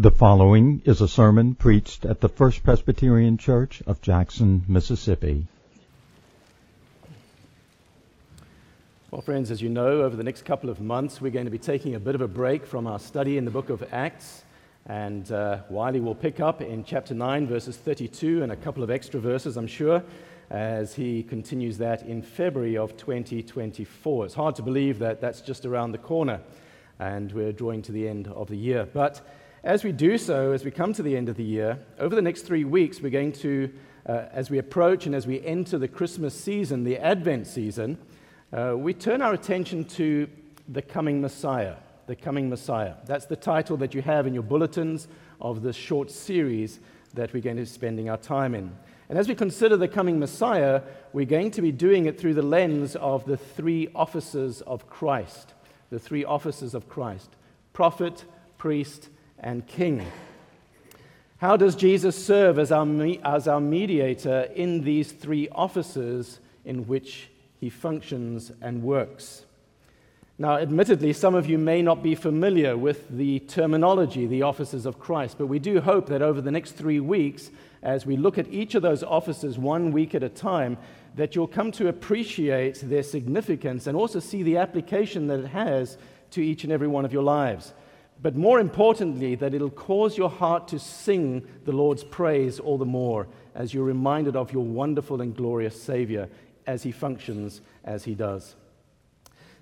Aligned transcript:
The 0.00 0.12
following 0.12 0.80
is 0.84 1.00
a 1.00 1.08
sermon 1.08 1.56
preached 1.56 2.04
at 2.04 2.20
the 2.20 2.28
First 2.28 2.62
Presbyterian 2.62 3.36
Church 3.36 3.82
of 3.84 4.00
Jackson, 4.00 4.62
Mississippi. 4.68 5.48
Well, 9.10 9.22
friends, 9.22 9.50
as 9.50 9.60
you 9.60 9.68
know, 9.68 10.02
over 10.02 10.14
the 10.14 10.22
next 10.22 10.44
couple 10.44 10.70
of 10.70 10.80
months, 10.80 11.20
we're 11.20 11.32
going 11.32 11.46
to 11.46 11.50
be 11.50 11.58
taking 11.58 11.96
a 11.96 11.98
bit 11.98 12.14
of 12.14 12.20
a 12.20 12.28
break 12.28 12.64
from 12.64 12.86
our 12.86 13.00
study 13.00 13.38
in 13.38 13.44
the 13.44 13.50
book 13.50 13.70
of 13.70 13.92
Acts. 13.92 14.44
And 14.86 15.32
uh, 15.32 15.62
Wiley 15.68 15.98
will 15.98 16.14
pick 16.14 16.38
up 16.38 16.62
in 16.62 16.84
chapter 16.84 17.12
9, 17.12 17.48
verses 17.48 17.76
32, 17.76 18.44
and 18.44 18.52
a 18.52 18.56
couple 18.56 18.84
of 18.84 18.92
extra 18.92 19.18
verses, 19.18 19.56
I'm 19.56 19.66
sure, 19.66 20.04
as 20.48 20.94
he 20.94 21.24
continues 21.24 21.76
that 21.78 22.02
in 22.02 22.22
February 22.22 22.76
of 22.76 22.96
2024. 22.96 24.26
It's 24.26 24.34
hard 24.34 24.54
to 24.54 24.62
believe 24.62 25.00
that 25.00 25.20
that's 25.20 25.40
just 25.40 25.66
around 25.66 25.90
the 25.90 25.98
corner, 25.98 26.40
and 27.00 27.32
we're 27.32 27.50
drawing 27.50 27.82
to 27.82 27.90
the 27.90 28.06
end 28.06 28.28
of 28.28 28.46
the 28.46 28.56
year. 28.56 28.86
But 28.92 29.20
as 29.64 29.82
we 29.82 29.92
do 29.92 30.18
so, 30.18 30.52
as 30.52 30.64
we 30.64 30.70
come 30.70 30.92
to 30.92 31.02
the 31.02 31.16
end 31.16 31.28
of 31.28 31.36
the 31.36 31.44
year, 31.44 31.78
over 31.98 32.14
the 32.14 32.22
next 32.22 32.42
three 32.42 32.64
weeks, 32.64 33.00
we're 33.00 33.10
going 33.10 33.32
to, 33.32 33.70
uh, 34.06 34.26
as 34.32 34.50
we 34.50 34.58
approach 34.58 35.06
and 35.06 35.14
as 35.14 35.26
we 35.26 35.44
enter 35.44 35.78
the 35.78 35.88
Christmas 35.88 36.32
season, 36.32 36.84
the 36.84 36.96
Advent 36.98 37.46
season, 37.46 37.98
uh, 38.52 38.74
we 38.76 38.94
turn 38.94 39.20
our 39.20 39.34
attention 39.34 39.84
to 39.84 40.28
the 40.68 40.82
coming 40.82 41.20
Messiah. 41.20 41.74
The 42.06 42.16
coming 42.16 42.48
Messiah. 42.48 42.94
That's 43.04 43.26
the 43.26 43.36
title 43.36 43.76
that 43.78 43.94
you 43.94 44.02
have 44.02 44.26
in 44.26 44.32
your 44.34 44.44
bulletins 44.44 45.08
of 45.40 45.62
this 45.62 45.76
short 45.76 46.10
series 46.10 46.78
that 47.14 47.32
we're 47.34 47.42
going 47.42 47.56
to 47.56 47.62
be 47.62 47.66
spending 47.66 48.08
our 48.08 48.16
time 48.16 48.54
in. 48.54 48.72
And 49.08 49.18
as 49.18 49.28
we 49.28 49.34
consider 49.34 49.76
the 49.76 49.88
coming 49.88 50.18
Messiah, 50.18 50.82
we're 51.12 51.26
going 51.26 51.50
to 51.52 51.62
be 51.62 51.72
doing 51.72 52.06
it 52.06 52.18
through 52.18 52.34
the 52.34 52.42
lens 52.42 52.94
of 52.96 53.24
the 53.24 53.36
three 53.36 53.88
offices 53.94 54.60
of 54.62 54.88
Christ. 54.88 55.54
The 55.90 55.98
three 55.98 56.24
offices 56.24 56.74
of 56.74 56.88
Christ 56.88 57.30
prophet, 57.72 58.24
priest, 58.56 59.08
and 59.40 59.66
king. 59.66 60.06
How 61.38 61.56
does 61.56 61.76
Jesus 61.76 62.22
serve 62.22 62.58
as 62.58 62.72
our, 62.72 62.86
as 63.24 63.46
our 63.46 63.60
mediator 63.60 64.48
in 64.54 64.82
these 64.82 65.12
three 65.12 65.48
offices 65.50 66.40
in 66.64 66.88
which 66.88 67.30
he 67.60 67.70
functions 67.70 68.50
and 68.60 68.82
works? 68.82 69.44
Now, 70.36 70.56
admittedly, 70.56 71.12
some 71.12 71.34
of 71.34 71.48
you 71.48 71.58
may 71.58 71.80
not 71.80 72.02
be 72.02 72.14
familiar 72.14 72.76
with 72.76 73.08
the 73.08 73.40
terminology, 73.40 74.26
the 74.26 74.42
offices 74.42 74.86
of 74.86 74.98
Christ, 74.98 75.36
but 75.38 75.46
we 75.46 75.58
do 75.58 75.80
hope 75.80 76.06
that 76.08 76.22
over 76.22 76.40
the 76.40 76.50
next 76.50 76.72
three 76.72 77.00
weeks, 77.00 77.50
as 77.82 78.04
we 78.04 78.16
look 78.16 78.38
at 78.38 78.52
each 78.52 78.74
of 78.74 78.82
those 78.82 79.02
offices 79.02 79.58
one 79.58 79.92
week 79.92 80.14
at 80.14 80.22
a 80.22 80.28
time, 80.28 80.76
that 81.14 81.34
you'll 81.34 81.48
come 81.48 81.72
to 81.72 81.88
appreciate 81.88 82.80
their 82.88 83.02
significance 83.02 83.86
and 83.86 83.96
also 83.96 84.20
see 84.20 84.42
the 84.42 84.56
application 84.56 85.26
that 85.28 85.40
it 85.40 85.48
has 85.48 85.98
to 86.32 86.40
each 86.40 86.64
and 86.64 86.72
every 86.72 86.88
one 86.88 87.04
of 87.04 87.12
your 87.12 87.22
lives 87.22 87.74
but 88.20 88.36
more 88.36 88.58
importantly, 88.58 89.34
that 89.36 89.54
it'll 89.54 89.70
cause 89.70 90.18
your 90.18 90.30
heart 90.30 90.68
to 90.68 90.78
sing 90.78 91.46
the 91.64 91.72
Lord's 91.72 92.02
praise 92.02 92.58
all 92.58 92.78
the 92.78 92.84
more 92.84 93.28
as 93.54 93.72
you're 93.72 93.84
reminded 93.84 94.34
of 94.34 94.52
your 94.52 94.64
wonderful 94.64 95.20
and 95.20 95.36
glorious 95.36 95.80
Savior 95.80 96.28
as 96.66 96.82
he 96.82 96.92
functions 96.92 97.60
as 97.84 98.04
he 98.04 98.14
does. 98.14 98.56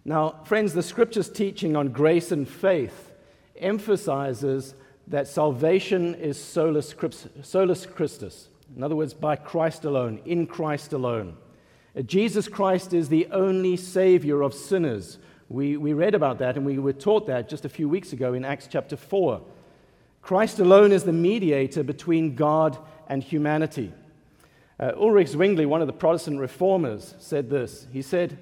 Now, 0.04 0.40
friends, 0.44 0.72
the 0.72 0.82
scripture's 0.82 1.28
teaching 1.28 1.76
on 1.76 1.88
grace 1.88 2.32
and 2.32 2.48
faith 2.48 3.12
emphasizes 3.56 4.74
that 5.08 5.28
salvation 5.28 6.14
is 6.14 6.42
solus, 6.42 6.94
solus 7.42 7.86
Christus. 7.86 8.48
In 8.74 8.82
other 8.82 8.96
words, 8.96 9.14
by 9.14 9.36
Christ 9.36 9.84
alone, 9.84 10.20
in 10.24 10.46
Christ 10.46 10.92
alone. 10.92 11.36
Jesus 12.04 12.48
Christ 12.48 12.92
is 12.92 13.08
the 13.08 13.26
only 13.30 13.76
Savior 13.76 14.42
of 14.42 14.52
sinners 14.52 15.18
we, 15.48 15.76
we 15.76 15.92
read 15.92 16.14
about 16.14 16.38
that 16.38 16.56
and 16.56 16.66
we 16.66 16.78
were 16.78 16.92
taught 16.92 17.26
that 17.28 17.48
just 17.48 17.64
a 17.64 17.68
few 17.68 17.88
weeks 17.88 18.12
ago 18.12 18.34
in 18.34 18.44
Acts 18.44 18.68
chapter 18.70 18.96
4. 18.96 19.40
Christ 20.20 20.58
alone 20.58 20.90
is 20.90 21.04
the 21.04 21.12
mediator 21.12 21.84
between 21.84 22.34
God 22.34 22.76
and 23.06 23.22
humanity. 23.22 23.92
Uh, 24.78 24.92
Ulrich 24.96 25.28
Zwingli, 25.28 25.64
one 25.64 25.80
of 25.80 25.86
the 25.86 25.92
Protestant 25.92 26.40
reformers, 26.40 27.14
said 27.18 27.48
this. 27.48 27.86
He 27.92 28.02
said, 28.02 28.36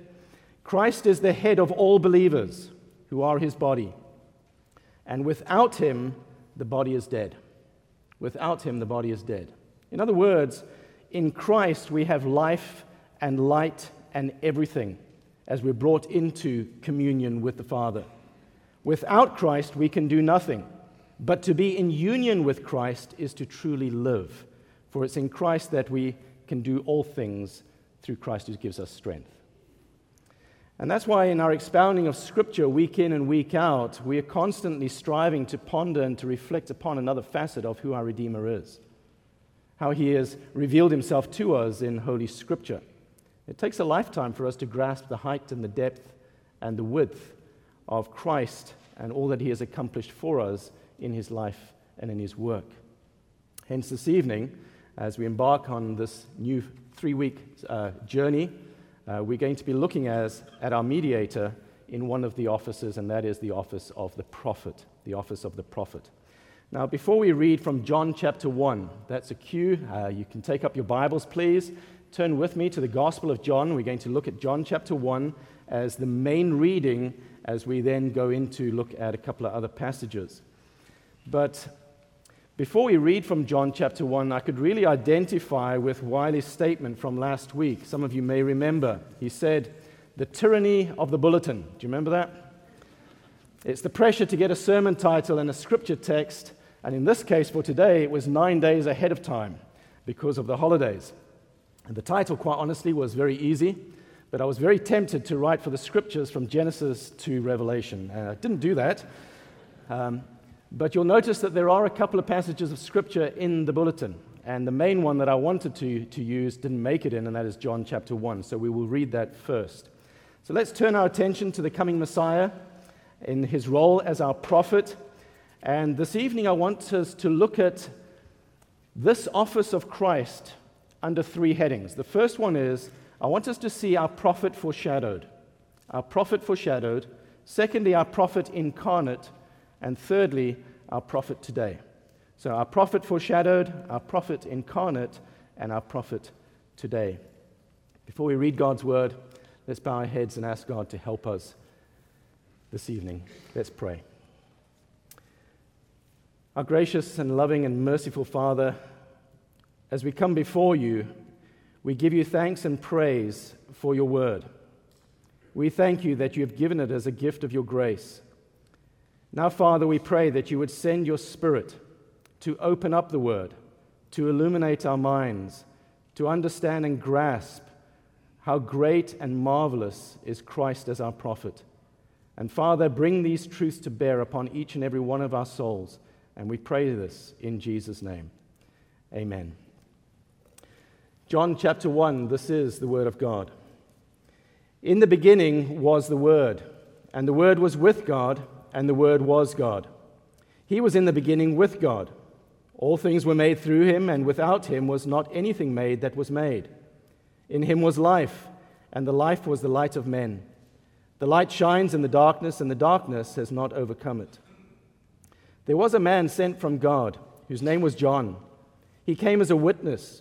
Christ 0.65 1.07
is 1.07 1.21
the 1.21 1.35
head 1.35 1.59
of 1.59 1.71
all 1.71 1.99
believers 1.99 2.71
who 3.11 3.23
are 3.23 3.39
his 3.39 3.55
body. 3.55 3.93
And 5.05 5.27
without 5.27 5.77
him, 5.77 6.15
the 6.57 6.65
body 6.65 6.95
is 6.95 7.07
dead. 7.07 7.37
Without 8.19 8.63
him, 8.63 8.81
the 8.81 8.87
body 8.87 9.11
is 9.11 9.23
dead. 9.23 9.53
In 9.91 10.01
other 10.01 10.15
words, 10.15 10.65
in 11.11 11.31
Christ, 11.31 11.91
we 11.91 12.07
have 12.07 12.25
life 12.25 12.87
and 13.21 13.39
light 13.39 13.91
and 14.15 14.33
everything 14.43 14.99
as 15.47 15.63
we're 15.63 15.73
brought 15.73 16.11
into 16.11 16.69
communion 16.83 17.41
with 17.41 17.57
the 17.57 17.65
Father. 17.65 18.05
Without 18.83 19.37
Christ, 19.37 19.77
we 19.77 19.89
can 19.89 20.09
do 20.09 20.23
nothing. 20.23 20.65
But 21.21 21.43
to 21.43 21.55
be 21.55 21.77
in 21.77 21.91
union 21.91 22.45
with 22.45 22.65
Christ 22.65 23.15
is 23.19 23.35
to 23.35 23.47
truly 23.47 23.91
live. 23.91 24.45
For 24.91 25.05
it's 25.05 25.17
in 25.17 25.29
Christ 25.29 25.71
that 25.71 25.91
we 25.91 26.17
can 26.47 26.61
do 26.61 26.83
all 26.87 27.05
things 27.05 27.63
through 28.03 28.17
Christ 28.17 28.47
who 28.47 28.57
gives 28.57 28.79
us 28.79 28.91
strength. 28.91 29.31
And 30.79 30.91
that's 30.91 31.07
why, 31.07 31.27
in 31.27 31.41
our 31.41 31.53
expounding 31.53 32.09
of 32.09 32.17
Scripture 32.17 32.69
week 32.69 32.99
in 32.99 33.13
and 33.13 33.29
week 33.29 33.55
out, 33.55 34.05
we 34.05 34.19
are 34.19 34.23
constantly 34.23 34.89
striving 34.89 35.47
to 35.47 35.59
ponder 35.59 36.03
and 36.03 36.19
to 36.19 36.27
reflect 36.27 36.69
upon 36.69 36.99
another 36.99 37.23
facet 37.23 37.65
of 37.65 37.79
who 37.79 37.93
our 37.93 38.05
Redeemer 38.05 38.49
is. 38.49 38.81
How 39.77 39.93
he 39.93 40.11
has 40.11 40.37
revealed 40.53 40.91
himself 40.91 41.31
to 41.33 41.55
us 41.55 41.81
in 41.81 41.99
Holy 41.99 42.27
Scripture. 42.27 42.81
It 43.47 43.59
takes 43.59 43.79
a 43.79 43.85
lifetime 43.85 44.33
for 44.33 44.47
us 44.47 44.57
to 44.57 44.67
grasp 44.67 45.09
the 45.09 45.19
height 45.19 45.53
and 45.53 45.63
the 45.63 45.69
depth 45.69 46.13
and 46.61 46.77
the 46.77 46.85
width 46.85 47.35
of 47.89 48.11
Christ 48.11 48.75
and 48.97 49.13
all 49.13 49.29
that 49.29 49.41
he 49.41 49.51
has 49.51 49.61
accomplished 49.61 50.13
for 50.13 50.41
us 50.41 50.71
in 50.99 51.13
his 51.13 51.31
life 51.31 51.73
and 51.99 52.11
in 52.11 52.19
his 52.19 52.37
work. 52.37 52.65
Hence, 53.69 53.89
this 53.89 54.09
evening, 54.09 54.57
as 54.97 55.19
we 55.19 55.27
embark 55.27 55.69
on 55.69 55.97
this 55.97 56.27
new 56.39 56.63
three 56.95 57.15
week 57.15 57.39
uh, 57.69 57.91
journey, 58.07 58.51
uh, 59.07 59.23
we're 59.23 59.39
going 59.39 59.57
to 59.57 59.65
be 59.65 59.75
looking 59.75 60.09
as, 60.09 60.43
at 60.63 60.73
our 60.73 60.83
mediator 60.83 61.55
in 61.89 62.09
one 62.09 62.25
of 62.25 62.35
the 62.37 62.47
offices, 62.47 62.97
and 62.97 63.11
that 63.11 63.25
is 63.25 63.39
the 63.39 63.51
office 63.51 63.93
of 63.97 64.17
the 64.17 64.23
prophet. 64.25 64.85
The 65.05 65.15
office 65.15 65.45
of 65.45 65.57
the 65.57 65.63
prophet. 65.63 66.09
Now, 66.73 66.87
before 66.87 67.19
we 67.19 67.33
read 67.33 67.61
from 67.61 67.85
John 67.85 68.15
chapter 68.15 68.49
1, 68.49 68.89
that's 69.07 69.31
a 69.31 69.35
cue. 69.35 69.79
Uh, 69.93 70.09
you 70.09 70.25
can 70.25 70.43
take 70.43 70.65
up 70.65 70.75
your 70.75 70.85
Bibles, 70.85 71.27
please, 71.27 71.71
turn 72.15 72.39
with 72.39 72.55
me 72.55 72.71
to 72.71 72.81
the 72.81 72.87
Gospel 72.87 73.33
of 73.33 73.43
John. 73.43 73.75
We're 73.75 73.83
going 73.83 73.99
to 73.99 74.09
look 74.09 74.29
at 74.29 74.39
John 74.39 74.63
chapter 74.63 74.95
1 74.95 75.35
as 75.67 75.97
the 75.97 76.07
main 76.07 76.55
reading 76.55 77.13
as 77.45 77.67
we 77.67 77.81
then 77.81 78.13
go 78.13 78.31
into 78.31 78.71
look 78.71 78.95
at 79.01 79.17
a 79.17 79.19
couple 79.19 79.47
of 79.47 79.53
other 79.53 79.67
passages. 79.67 80.41
But 81.27 81.67
before 82.57 82.85
we 82.85 82.99
read 82.99 83.27
from 83.27 83.47
John 83.47 83.73
chapter 83.73 84.07
1, 84.07 84.31
I 84.31 84.39
could 84.39 84.61
really 84.61 84.87
identify 84.87 85.77
with 85.77 86.05
Wiley's 86.05 86.45
statement 86.45 87.01
from 87.01 87.19
last 87.19 87.53
week. 87.53 87.85
Some 87.85 88.05
of 88.05 88.13
you 88.13 88.23
may 88.23 88.45
remember. 88.45 89.01
He 89.19 89.29
said, 89.29 89.75
The 90.17 90.27
tyranny 90.27 90.93
of 90.97 91.11
the 91.11 91.19
bulletin. 91.19 91.63
Do 91.63 91.69
you 91.81 91.89
remember 91.89 92.13
that? 92.13 92.31
It's 93.65 93.81
the 93.81 93.91
pressure 93.91 94.27
to 94.27 94.37
get 94.37 94.53
a 94.53 94.57
sermon 94.57 94.95
title 94.95 95.41
and 95.41 95.51
a 95.51 95.55
scripture 95.55 95.97
text, 95.97 96.53
and 96.85 96.95
in 96.95 97.07
this 97.07 97.25
case 97.25 97.51
for 97.51 97.65
today, 97.65 98.05
it 98.05 98.11
was 98.13 98.29
nine 98.29 98.61
days 98.61 98.87
ahead 98.87 99.11
of 99.11 99.21
time 99.21 99.59
because 100.07 100.39
of 100.39 100.47
the 100.47 100.59
holidays. 100.59 101.13
And 101.87 101.95
the 101.95 102.03
title, 102.03 102.37
quite 102.37 102.57
honestly, 102.57 102.93
was 102.93 103.15
very 103.15 103.37
easy, 103.37 103.77
but 104.31 104.41
I 104.41 104.45
was 104.45 104.59
very 104.59 104.79
tempted 104.79 105.25
to 105.27 105.37
write 105.37 105.63
for 105.63 105.71
the 105.71 105.79
scriptures 105.79 106.31
from 106.31 106.47
Genesis 106.47 107.11
to 107.19 107.43
Revelation. 107.43 108.11
And 108.13 108.29
I 108.31 108.35
didn't 108.35 108.61
do 108.61 108.75
that. 108.77 109.05
Um, 109.91 110.23
but 110.73 110.95
you'll 110.95 111.05
notice 111.05 111.41
that 111.41 111.55
there 111.55 111.69
are 111.69 111.85
a 111.85 111.91
couple 111.91 112.19
of 112.19 112.27
passages 112.27 112.73
of 112.73 112.79
scripture 112.79 113.27
in 113.27 113.65
the 113.65 113.73
bulletin. 113.73 114.17
And 114.47 114.67
the 114.67 114.73
main 114.73 115.03
one 115.03 115.19
that 115.19 115.29
I 115.29 115.35
wanted 115.35 115.75
to, 115.77 116.05
to 116.07 116.23
use 116.23 116.57
didn't 116.57 116.83
make 116.83 117.07
it 117.07 117.13
in, 117.13 117.27
and 117.27 117.37
that 117.37 117.47
is 117.47 117.57
John 117.57 117.85
chapter 117.85 118.17
1. 118.17 118.43
So 118.43 118.57
we 118.57 118.71
will 118.71 118.87
read 118.87 119.13
that 119.13 119.37
first. 119.37 119.89
So 120.43 120.53
let's 120.53 120.73
turn 120.73 120.95
our 120.95 121.07
attention 121.07 121.53
to 121.53 121.63
the 121.63 121.71
coming 121.71 121.99
Messiah 121.99 122.51
in 123.23 123.45
his 123.45 123.69
role 123.69 124.03
as 124.05 124.21
our 124.21 124.35
prophet. 124.35 124.97
And 125.63 125.97
this 125.97 126.17
evening, 126.17 126.47
I 126.47 126.53
want 126.53 126.93
us 126.93 127.15
to 127.15 127.31
look 127.31 127.59
at 127.59 127.89
this 128.97 129.29
office 129.33 129.73
of 129.73 129.89
Christ 129.89 130.53
under 131.05 131.23
three 131.23 131.53
headings. 131.53 131.95
The 131.95 132.03
first 132.03 132.39
one 132.39 132.57
is 132.57 132.91
I 133.21 133.27
want 133.27 133.47
us 133.47 133.59
to 133.59 133.71
see 133.71 133.95
our 133.95 134.09
prophet 134.09 134.57
foreshadowed. 134.57 135.27
Our 135.91 136.03
prophet 136.03 136.43
foreshadowed. 136.43 137.07
Secondly, 137.45 137.95
our 137.95 138.07
prophet 138.07 138.49
incarnate. 138.49 139.31
And 139.83 139.99
thirdly, 139.99 140.57
our 140.89 141.03
prophet 141.03 141.43
today. 141.43 141.79
So, 142.37 142.51
our 142.51 142.65
prophet 142.65 143.05
foreshadowed, 143.05 143.73
our 143.89 144.01
prophet 144.01 144.47
incarnate, 144.47 145.21
and 145.57 145.71
our 145.71 145.81
prophet 145.83 146.31
today. 146.77 147.19
Before 148.07 148.27
we 148.27 148.35
read 148.35 148.57
God's 148.57 148.83
word, 148.83 149.15
let's 149.67 149.81
bow 149.81 149.99
our 149.99 150.07
heads 150.07 150.37
and 150.37 150.45
ask 150.45 150.67
God 150.67 150.89
to 150.89 150.99
help 150.99 151.27
us 151.27 151.55
this 152.73 152.91
evening. 152.91 153.29
Let's 153.55 153.71
pray. 153.71 154.03
Our 156.57 156.65
gracious 156.65 157.19
and 157.19 157.37
loving 157.37 157.65
and 157.65 157.85
merciful 157.85 158.25
Father, 158.25 158.75
as 159.95 160.03
we 160.03 160.11
come 160.11 160.35
before 160.35 160.75
you, 160.75 161.07
we 161.85 161.95
give 161.95 162.13
you 162.13 162.25
thanks 162.25 162.65
and 162.65 162.83
praise 162.83 163.55
for 163.75 163.95
your 163.95 164.09
word. 164.09 164.45
We 165.55 165.71
thank 165.71 166.03
you 166.03 166.17
that 166.17 166.35
you 166.35 166.45
have 166.45 166.57
given 166.57 166.81
it 166.81 166.91
as 166.91 167.07
a 167.07 167.13
gift 167.13 167.45
of 167.45 167.53
your 167.53 167.63
grace. 167.63 168.21
Now, 169.33 169.51
Father, 169.51 169.87
we 169.87 170.01
pray 170.01 170.31
that 170.31 170.51
you 170.51 170.59
would 170.59 170.73
send 170.73 171.07
your 171.07 171.17
Spirit 171.17 171.77
to 172.41 172.59
open 172.59 172.93
up 172.93 173.13
the 173.13 173.21
Word, 173.21 173.55
to 174.11 174.29
illuminate 174.29 174.85
our 174.85 174.97
minds, 174.97 175.65
to 176.17 176.27
understand 176.27 176.85
and 176.85 177.01
grasp 177.01 177.63
how 178.41 178.59
great 178.59 179.15
and 179.21 179.39
marvelous 179.39 180.19
is 180.25 180.43
Christ 180.43 180.89
as 180.89 181.01
our 181.01 181.13
prophet. 181.13 181.63
And 182.37 182.51
Father, 182.51 182.89
bring 182.89 183.23
these 183.23 183.47
truths 183.47 183.79
to 183.79 183.91
bear 183.91 184.21
upon 184.21 184.49
each 184.49 184.75
and 184.75 184.83
every 184.83 184.99
one 184.99 185.23
of 185.23 185.35
our 185.35 185.47
souls. 185.47 186.01
And 186.35 186.51
we 186.51 186.57
pray 186.57 186.93
this 186.93 187.35
in 187.39 187.61
Jesus' 187.61 188.03
name. 188.03 188.33
Amen. 189.15 189.55
John 191.27 191.57
chapter 191.57 191.89
1, 191.89 192.29
this 192.29 192.51
is 192.51 192.79
the 192.79 192.87
Word 192.87 193.07
of 193.07 193.17
God. 193.17 193.51
In 194.83 194.99
the 194.99 195.07
beginning 195.07 195.81
was 195.81 196.09
the 196.09 196.19
Word, 196.19 196.63
and 197.15 197.27
the 197.27 197.33
Word 197.33 197.59
was 197.59 197.79
with 197.79 198.05
God, 198.05 198.43
and 198.75 198.87
the 198.87 198.95
Word 198.95 199.23
was 199.23 199.55
God. 199.55 199.87
He 200.67 200.83
was 200.83 200.95
in 200.95 201.07
the 201.07 201.15
beginning 201.15 201.57
with 201.57 201.81
God. 201.81 202.11
All 202.77 202.99
things 202.99 203.25
were 203.25 203.35
made 203.35 203.59
through 203.59 203.87
him, 203.87 204.11
and 204.11 204.27
without 204.27 204.67
him 204.67 204.87
was 204.87 205.07
not 205.07 205.31
anything 205.33 205.73
made 205.73 206.03
that 206.03 206.15
was 206.15 206.31
made. 206.31 206.69
In 207.49 207.63
him 207.63 207.81
was 207.81 207.97
life, 207.97 208.47
and 208.93 209.07
the 209.07 209.13
life 209.13 209.47
was 209.47 209.63
the 209.63 209.69
light 209.69 209.97
of 209.97 210.07
men. 210.07 210.43
The 211.21 211.27
light 211.27 211.51
shines 211.51 211.95
in 211.95 212.03
the 212.03 212.09
darkness, 212.09 212.61
and 212.61 212.71
the 212.71 212.75
darkness 212.75 213.37
has 213.37 213.51
not 213.51 213.73
overcome 213.73 214.21
it. 214.21 214.39
There 215.65 215.77
was 215.77 215.95
a 215.95 215.99
man 215.99 216.29
sent 216.29 216.61
from 216.61 216.77
God, 216.77 217.17
whose 217.49 217.63
name 217.63 217.81
was 217.81 217.95
John. 217.95 218.37
He 219.07 219.17
came 219.17 219.41
as 219.41 219.51
a 219.51 219.57
witness, 219.57 220.21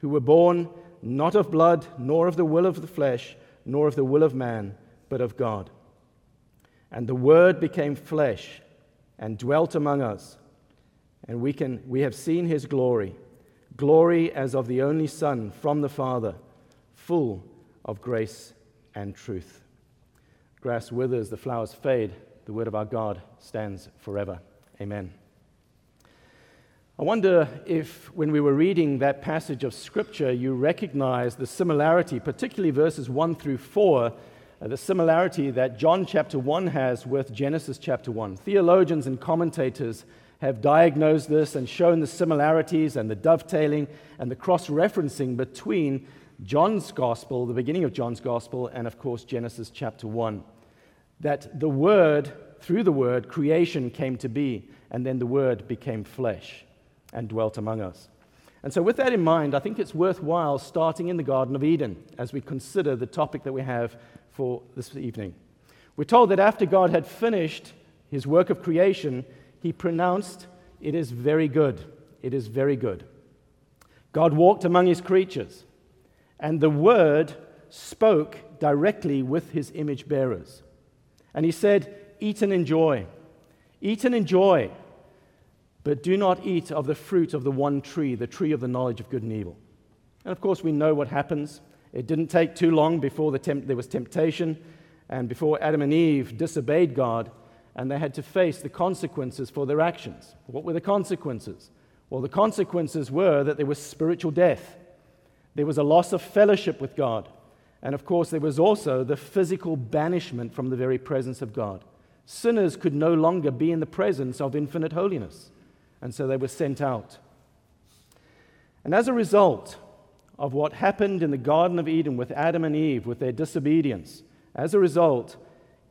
who 0.00 0.08
were 0.08 0.20
born 0.20 0.68
not 1.02 1.34
of 1.34 1.50
blood, 1.50 1.86
nor 1.98 2.26
of 2.28 2.36
the 2.36 2.44
will 2.44 2.66
of 2.66 2.80
the 2.80 2.86
flesh, 2.86 3.36
nor 3.64 3.88
of 3.88 3.96
the 3.96 4.04
will 4.04 4.22
of 4.22 4.34
man, 4.34 4.76
but 5.08 5.20
of 5.20 5.36
God. 5.36 5.70
And 6.90 7.06
the 7.06 7.14
Word 7.14 7.60
became 7.60 7.94
flesh 7.94 8.60
and 9.18 9.38
dwelt 9.38 9.74
among 9.74 10.02
us, 10.02 10.36
and 11.26 11.40
we, 11.40 11.52
can, 11.52 11.82
we 11.86 12.00
have 12.00 12.14
seen 12.14 12.46
his 12.46 12.66
glory 12.66 13.14
glory 13.80 14.30
as 14.34 14.54
of 14.54 14.66
the 14.66 14.82
only 14.82 15.06
Son 15.06 15.50
from 15.50 15.80
the 15.80 15.88
Father, 15.88 16.34
full 16.92 17.42
of 17.82 18.02
grace 18.02 18.52
and 18.94 19.16
truth. 19.16 19.62
Grass 20.60 20.92
withers, 20.92 21.30
the 21.30 21.36
flowers 21.38 21.72
fade, 21.72 22.12
the 22.44 22.52
word 22.52 22.66
of 22.66 22.74
our 22.74 22.84
God 22.84 23.22
stands 23.38 23.88
forever. 23.98 24.38
Amen. 24.82 25.19
I 27.00 27.02
wonder 27.02 27.48
if, 27.64 28.14
when 28.14 28.30
we 28.30 28.40
were 28.40 28.52
reading 28.52 28.98
that 28.98 29.22
passage 29.22 29.64
of 29.64 29.72
Scripture, 29.72 30.30
you 30.30 30.52
recognize 30.52 31.34
the 31.34 31.46
similarity, 31.46 32.20
particularly 32.20 32.72
verses 32.72 33.08
1 33.08 33.36
through 33.36 33.56
4, 33.56 34.12
uh, 34.60 34.68
the 34.68 34.76
similarity 34.76 35.50
that 35.50 35.78
John 35.78 36.04
chapter 36.04 36.38
1 36.38 36.66
has 36.66 37.06
with 37.06 37.32
Genesis 37.32 37.78
chapter 37.78 38.12
1. 38.12 38.36
Theologians 38.36 39.06
and 39.06 39.18
commentators 39.18 40.04
have 40.42 40.60
diagnosed 40.60 41.30
this 41.30 41.56
and 41.56 41.66
shown 41.66 42.00
the 42.00 42.06
similarities 42.06 42.96
and 42.96 43.10
the 43.10 43.16
dovetailing 43.16 43.88
and 44.18 44.30
the 44.30 44.36
cross 44.36 44.66
referencing 44.66 45.38
between 45.38 46.06
John's 46.42 46.92
gospel, 46.92 47.46
the 47.46 47.54
beginning 47.54 47.84
of 47.84 47.94
John's 47.94 48.20
gospel, 48.20 48.66
and 48.66 48.86
of 48.86 48.98
course 48.98 49.24
Genesis 49.24 49.70
chapter 49.70 50.06
1. 50.06 50.44
That 51.20 51.58
the 51.58 51.70
Word, 51.70 52.30
through 52.60 52.82
the 52.82 52.92
Word, 52.92 53.28
creation 53.28 53.88
came 53.88 54.18
to 54.18 54.28
be, 54.28 54.68
and 54.90 55.06
then 55.06 55.18
the 55.18 55.24
Word 55.24 55.66
became 55.66 56.04
flesh 56.04 56.66
and 57.12 57.28
dwelt 57.28 57.58
among 57.58 57.80
us. 57.80 58.08
And 58.62 58.72
so, 58.72 58.82
with 58.82 58.96
that 58.96 59.12
in 59.12 59.22
mind, 59.22 59.54
I 59.54 59.58
think 59.58 59.78
it's 59.78 59.94
worthwhile 59.94 60.58
starting 60.58 61.08
in 61.08 61.16
the 61.16 61.22
Garden 61.22 61.56
of 61.56 61.64
Eden 61.64 62.02
as 62.18 62.32
we 62.32 62.40
consider 62.40 62.94
the 62.94 63.06
topic 63.06 63.42
that 63.44 63.52
we 63.52 63.62
have 63.62 63.96
for 64.32 64.62
this 64.76 64.94
evening. 64.96 65.34
We're 65.96 66.04
told 66.04 66.30
that 66.30 66.40
after 66.40 66.66
God 66.66 66.90
had 66.90 67.06
finished 67.06 67.72
his 68.10 68.26
work 68.26 68.50
of 68.50 68.62
creation, 68.62 69.24
he 69.60 69.72
pronounced, 69.72 70.46
It 70.80 70.94
is 70.94 71.10
very 71.10 71.48
good. 71.48 71.84
It 72.22 72.34
is 72.34 72.48
very 72.48 72.76
good. 72.76 73.04
God 74.12 74.34
walked 74.34 74.64
among 74.64 74.86
his 74.86 75.00
creatures, 75.00 75.64
and 76.38 76.60
the 76.60 76.70
word 76.70 77.34
spoke 77.70 78.38
directly 78.58 79.22
with 79.22 79.52
his 79.52 79.72
image 79.74 80.08
bearers. 80.08 80.62
And 81.32 81.46
he 81.46 81.52
said, 81.52 81.94
Eat 82.18 82.42
and 82.42 82.52
enjoy. 82.52 83.06
Eat 83.80 84.04
and 84.04 84.14
enjoy, 84.14 84.70
but 85.82 86.02
do 86.02 86.16
not 86.16 86.46
eat 86.46 86.70
of 86.70 86.86
the 86.86 86.94
fruit 86.94 87.34
of 87.34 87.44
the 87.44 87.50
one 87.50 87.80
tree, 87.80 88.14
the 88.14 88.26
tree 88.26 88.52
of 88.52 88.60
the 88.60 88.68
knowledge 88.68 89.00
of 89.00 89.08
good 89.10 89.22
and 89.22 89.32
evil. 89.32 89.56
And 90.24 90.32
of 90.32 90.40
course, 90.40 90.62
we 90.62 90.72
know 90.72 90.94
what 90.94 91.08
happens. 91.08 91.60
It 91.92 92.06
didn't 92.06 92.28
take 92.28 92.54
too 92.54 92.70
long 92.70 93.00
before 93.00 93.32
the 93.32 93.38
temp- 93.38 93.66
there 93.66 93.76
was 93.76 93.86
temptation, 93.86 94.62
and 95.08 95.28
before 95.28 95.62
Adam 95.62 95.82
and 95.82 95.92
Eve 95.92 96.36
disobeyed 96.36 96.94
God, 96.94 97.30
and 97.74 97.90
they 97.90 97.98
had 97.98 98.14
to 98.14 98.22
face 98.22 98.58
the 98.58 98.68
consequences 98.68 99.50
for 99.50 99.66
their 99.66 99.80
actions. 99.80 100.34
What 100.46 100.64
were 100.64 100.72
the 100.72 100.80
consequences? 100.80 101.70
Well, 102.10 102.20
the 102.20 102.28
consequences 102.28 103.10
were 103.10 103.42
that 103.44 103.56
there 103.56 103.66
was 103.66 103.78
spiritual 103.78 104.32
death, 104.32 104.76
there 105.54 105.66
was 105.66 105.78
a 105.78 105.82
loss 105.82 106.12
of 106.12 106.22
fellowship 106.22 106.80
with 106.80 106.94
God, 106.94 107.28
and 107.82 107.94
of 107.94 108.04
course, 108.04 108.30
there 108.30 108.40
was 108.40 108.58
also 108.58 109.02
the 109.02 109.16
physical 109.16 109.76
banishment 109.76 110.54
from 110.54 110.68
the 110.68 110.76
very 110.76 110.98
presence 110.98 111.40
of 111.40 111.52
God. 111.52 111.84
Sinners 112.26 112.76
could 112.76 112.94
no 112.94 113.14
longer 113.14 113.50
be 113.50 113.72
in 113.72 113.80
the 113.80 113.86
presence 113.86 114.40
of 114.40 114.54
infinite 114.54 114.92
holiness, 114.92 115.50
and 116.00 116.14
so 116.14 116.26
they 116.26 116.36
were 116.36 116.48
sent 116.48 116.80
out. 116.80 117.18
And 118.84 118.94
as 118.94 119.08
a 119.08 119.12
result 119.12 119.76
of 120.38 120.54
what 120.54 120.72
happened 120.72 121.22
in 121.22 121.30
the 121.30 121.36
Garden 121.38 121.78
of 121.78 121.88
Eden 121.88 122.16
with 122.16 122.30
Adam 122.32 122.64
and 122.64 122.74
Eve, 122.74 123.06
with 123.06 123.18
their 123.18 123.32
disobedience, 123.32 124.22
as 124.54 124.74
a 124.74 124.78
result, 124.78 125.36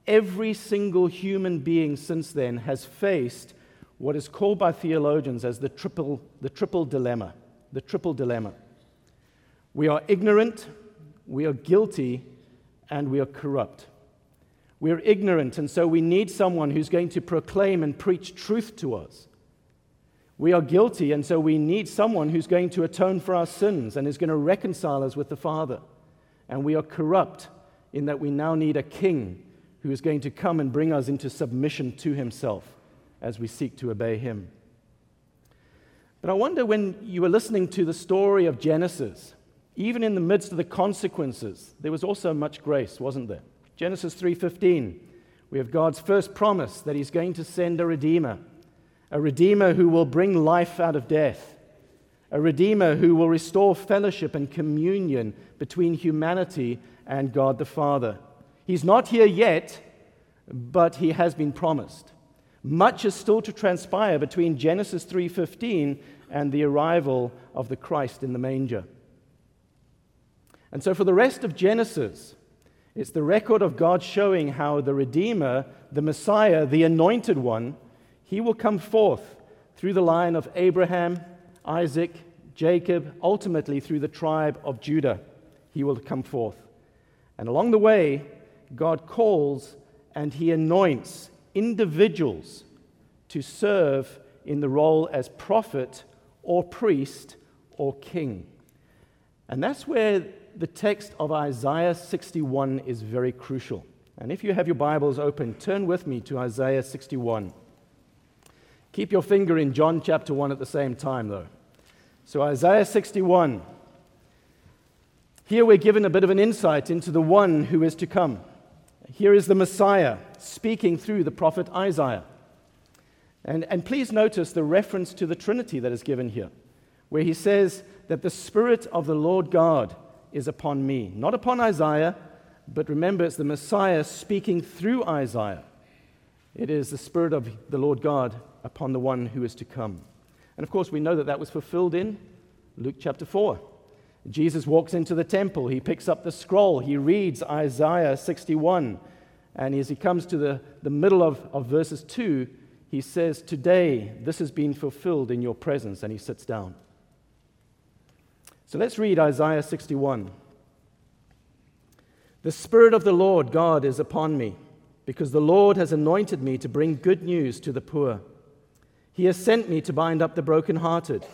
every 0.07 0.53
single 0.53 1.07
human 1.07 1.59
being 1.59 1.95
since 1.95 2.31
then 2.31 2.57
has 2.57 2.83
faced 2.83 3.53
what 4.00 4.15
is 4.15 4.27
called 4.27 4.57
by 4.57 4.71
theologians 4.71 5.45
as 5.45 5.59
the 5.59 5.69
triple, 5.69 6.21
the 6.41 6.50
triple 6.50 6.85
dilemma. 6.85 7.33
The 7.71 7.81
triple 7.81 8.16
dilemma. 8.16 8.54
We 9.75 9.87
are 9.87 10.01
ignorant, 10.07 10.68
we 11.28 11.45
are 11.45 11.54
guilty, 11.54 12.25
and 12.89 13.09
we 13.09 13.19
are 13.19 13.28
corrupt. 13.28 13.85
We 14.80 14.92
are 14.92 14.99
ignorant, 14.99 15.59
and 15.59 15.69
so 15.69 15.85
we 15.85 16.01
need 16.01 16.31
someone 16.31 16.71
who's 16.71 16.89
going 16.89 17.09
to 17.09 17.21
proclaim 17.21 17.83
and 17.83 17.97
preach 17.97 18.33
truth 18.33 18.75
to 18.78 18.95
us. 18.95 19.28
We 20.40 20.54
are 20.54 20.62
guilty, 20.62 21.12
and 21.12 21.26
so 21.26 21.38
we 21.38 21.58
need 21.58 21.90
someone 21.90 22.30
who's 22.30 22.48
going 22.48 22.69
to 22.72 22.86
atone 22.86 23.19
for 23.19 23.36
our 23.36 23.46
sins 23.46 23.98
and 23.98 24.08
is 24.08 24.18
going 24.18 24.30
to 24.30 24.38
reconcile 24.38 25.04
us 25.04 25.18
with 25.18 25.28
the 25.28 25.36
Father. 25.36 25.81
And 26.48 26.64
we 26.64 26.76
are 26.76 26.81
corrupt 26.81 27.50
in 27.92 28.06
that 28.06 28.22
we 28.22 28.31
now 28.31 28.56
need 28.56 28.78
a 28.78 28.84
king 28.84 29.44
who 29.81 29.92
is 29.92 30.00
going 30.00 30.22
to 30.22 30.31
come 30.31 30.62
and 30.62 30.72
bring 30.72 30.94
us 30.94 31.10
into 31.10 31.30
submission 31.30 31.92
to 31.98 32.14
himself 32.14 32.64
as 33.22 33.38
we 33.38 33.48
seek 33.48 33.76
to 33.78 33.92
obey 33.92 34.18
him. 34.18 34.50
But 36.22 36.30
I 36.30 36.34
wonder 36.34 36.66
when 36.66 36.96
you 37.02 37.22
were 37.22 37.30
listening 37.30 37.68
to 37.69 37.84
the 37.84 37.94
story 37.94 38.46
of 38.46 38.60
Genesis, 38.60 39.34
even 39.76 40.04
in 40.04 40.16
the 40.16 40.22
midst 40.22 40.52
of 40.52 40.58
the 40.58 40.64
consequences, 40.64 41.76
there 41.81 41.92
was 41.92 42.04
also 42.04 42.34
much 42.34 42.64
grace, 42.64 42.98
wasn't 42.98 43.28
there? 43.28 43.42
Genesis 43.76 44.16
3:15, 44.16 45.02
we 45.52 45.58
have 45.58 45.69
God's 45.69 46.00
first 46.00 46.34
promise 46.34 46.80
that 46.81 46.96
he's 46.96 47.12
going 47.12 47.34
to 47.34 47.44
send 47.44 47.81
a 47.81 47.86
redeemer, 47.86 48.40
a 49.11 49.19
redeemer 49.19 49.73
who 49.73 49.89
will 49.89 50.06
bring 50.06 50.44
life 50.44 50.80
out 50.80 50.95
of 50.95 51.07
death, 51.07 51.56
a 52.31 52.39
redeemer 52.39 52.95
who 52.95 53.16
will 53.16 53.30
restore 53.30 53.75
fellowship 53.75 54.35
and 54.35 54.51
communion 54.51 55.33
between 55.57 55.94
humanity 55.94 56.80
and 57.07 57.33
God 57.33 57.57
the 57.57 57.66
Father. 57.66 58.19
He's 58.66 58.83
not 58.83 59.07
here 59.07 59.25
yet, 59.25 59.81
but 60.47 60.95
he 60.95 61.11
has 61.11 61.33
been 61.33 61.51
promised. 61.51 62.11
Much 62.61 63.06
is 63.06 63.16
still 63.16 63.42
to 63.42 63.54
transpire 63.54 64.19
between 64.19 64.57
Genesis 64.57 65.06
3:15 65.06 65.97
and 66.30 66.51
the 66.51 66.63
arrival 66.63 67.31
of 67.56 67.69
the 67.69 67.75
Christ 67.75 68.23
in 68.23 68.33
the 68.33 68.39
manger. 68.39 68.83
And 70.71 70.83
so 70.83 70.94
for 70.94 71.04
the 71.04 71.13
rest 71.13 71.44
of 71.44 71.56
Genesis, 71.56 72.35
it's 72.95 73.11
the 73.11 73.23
record 73.23 73.61
of 73.61 73.78
God 73.78 74.04
showing 74.04 74.49
how 74.49 74.81
the 74.81 74.94
Redeemer, 74.94 75.66
the 75.92 76.01
Messiah, 76.01 76.66
the 76.66 76.83
anointed 76.83 77.37
one, 77.37 77.75
he 78.30 78.42
will 78.42 78.54
come 78.54 78.78
forth 78.78 79.38
through 79.76 79.94
the 79.94 80.04
line 80.04 80.36
of 80.36 80.48
Abraham, 80.54 81.19
Isaac, 81.66 82.14
Jacob, 82.54 83.16
ultimately 83.24 83.80
through 83.80 84.02
the 84.02 84.07
tribe 84.07 84.62
of 84.64 84.80
Judah. 84.80 85.19
He 85.71 85.83
will 85.83 85.95
come 85.95 86.21
forth. 86.21 86.56
And 87.40 87.50
along 87.50 87.71
the 87.71 87.80
way, 87.80 88.24
God 88.76 89.07
calls 89.07 89.78
and 90.14 90.31
he 90.31 90.52
anoints 90.52 91.31
individuals 91.56 92.66
to 93.30 93.42
serve 93.42 94.19
in 94.45 94.59
the 94.59 94.69
role 94.69 95.09
as 95.12 95.30
prophet 95.30 96.04
or 96.44 96.64
priest 96.64 97.36
or 97.78 97.95
king. 97.95 98.45
And 99.48 99.64
that's 99.64 99.88
where 99.88 100.24
the 100.56 100.68
text 100.68 101.14
of 101.19 101.31
Isaiah 101.31 101.95
61 101.95 102.80
is 102.86 103.02
very 103.02 103.31
crucial. 103.31 103.88
And 104.19 104.31
if 104.31 104.44
you 104.44 104.54
have 104.54 104.68
your 104.68 104.76
Bibles 104.76 105.18
open, 105.18 105.56
turn 105.56 105.88
with 105.88 106.06
me 106.06 106.21
to 106.21 106.38
Isaiah 106.38 106.83
61. 106.83 107.54
Keep 108.99 109.13
your 109.13 109.23
finger 109.23 109.57
in 109.57 109.71
John 109.71 110.01
chapter 110.01 110.33
1 110.33 110.51
at 110.51 110.59
the 110.59 110.65
same 110.65 110.94
time, 110.94 111.29
though. 111.29 111.47
So, 112.25 112.41
Isaiah 112.41 112.83
61. 112.83 113.61
Here 115.45 115.63
we're 115.63 115.77
given 115.77 116.03
a 116.03 116.09
bit 116.09 116.25
of 116.25 116.29
an 116.29 116.37
insight 116.37 116.89
into 116.89 117.09
the 117.09 117.21
one 117.21 117.63
who 117.63 117.81
is 117.81 117.95
to 117.95 118.06
come. 118.06 118.41
Here 119.13 119.33
is 119.33 119.45
the 119.45 119.56
Messiah 119.56 120.18
speaking 120.37 120.97
through 120.97 121.23
the 121.23 121.31
prophet 121.31 121.69
Isaiah. 121.69 122.25
And, 123.45 123.63
and 123.69 123.85
please 123.85 124.11
notice 124.11 124.51
the 124.51 124.65
reference 124.65 125.13
to 125.13 125.25
the 125.25 125.33
Trinity 125.33 125.79
that 125.79 125.94
is 125.94 126.03
given 126.03 126.27
here, 126.27 126.49
where 127.07 127.23
he 127.23 127.33
says 127.33 127.83
that 128.09 128.21
the 128.21 128.29
Spirit 128.29 128.85
of 128.87 129.06
the 129.06 129.15
Lord 129.15 129.49
God 129.49 129.95
is 130.33 130.45
upon 130.45 130.85
me. 130.85 131.09
Not 131.15 131.33
upon 131.33 131.61
Isaiah, 131.61 132.18
but 132.68 132.89
remember, 132.89 133.23
it's 133.23 133.37
the 133.37 133.45
Messiah 133.45 134.03
speaking 134.03 134.59
through 134.59 135.06
Isaiah. 135.06 135.63
It 136.53 136.69
is 136.69 136.89
the 136.89 136.97
Spirit 136.97 137.31
of 137.31 137.49
the 137.69 137.77
Lord 137.77 138.01
God 138.01 138.35
upon 138.63 138.94
the 138.94 138.99
one 138.99 139.28
who 139.28 139.44
is 139.44 139.56
to 139.56 139.66
come. 139.66 140.01
And 140.57 140.63
of 140.63 140.69
course, 140.69 140.92
we 140.92 140.99
know 140.99 141.16
that 141.16 141.28
that 141.28 141.39
was 141.39 141.49
fulfilled 141.49 141.95
in 141.95 142.18
Luke 142.78 142.95
chapter 142.99 143.25
4. 143.25 143.59
Jesus 144.30 144.68
walks 144.68 144.94
into 144.94 145.16
the 145.16 145.23
temple, 145.23 145.68
he 145.68 145.80
picks 145.80 146.09
up 146.09 146.23
the 146.23 146.31
scroll, 146.31 146.80
he 146.80 146.97
reads 146.97 147.42
Isaiah 147.44 148.18
61, 148.18 148.99
and 149.56 149.75
as 149.75 149.89
he 149.89 149.95
comes 149.95 150.25
to 150.28 150.37
the, 150.37 150.61
the 150.83 150.89
middle 150.89 151.23
of, 151.23 151.39
of 151.51 151.66
verses 151.66 152.04
2, 152.04 152.47
he 152.89 153.01
says, 153.01 153.42
Today 153.42 154.13
this 154.21 154.39
has 154.39 154.51
been 154.51 154.73
fulfilled 154.73 155.31
in 155.31 155.42
your 155.42 155.56
presence, 155.56 156.04
and 156.04 156.11
he 156.11 156.18
sits 156.18 156.45
down. 156.45 156.75
So 158.66 158.78
let's 158.78 158.99
read 158.99 159.18
Isaiah 159.18 159.63
61. 159.63 160.31
The 162.44 162.51
Spirit 162.51 162.94
of 162.94 163.04
the 163.04 163.11
Lord 163.11 163.51
God 163.51 163.83
is 163.83 163.99
upon 163.99 164.37
me, 164.37 164.56
because 165.06 165.31
the 165.31 165.42
Lord 165.42 165.75
has 165.78 165.92
anointed 165.92 166.42
me 166.42 166.57
to 166.59 166.69
bring 166.69 166.95
good 166.95 167.23
news 167.23 167.59
to 167.61 167.71
the 167.71 167.81
poor. 167.81 168.21
He 169.19 169.26
has 169.26 169.35
sent 169.35 169.69
me 169.69 169.81
to 169.81 169.92
bind 169.92 170.21
up 170.21 170.35
the 170.35 170.42
brokenhearted, 170.42 171.26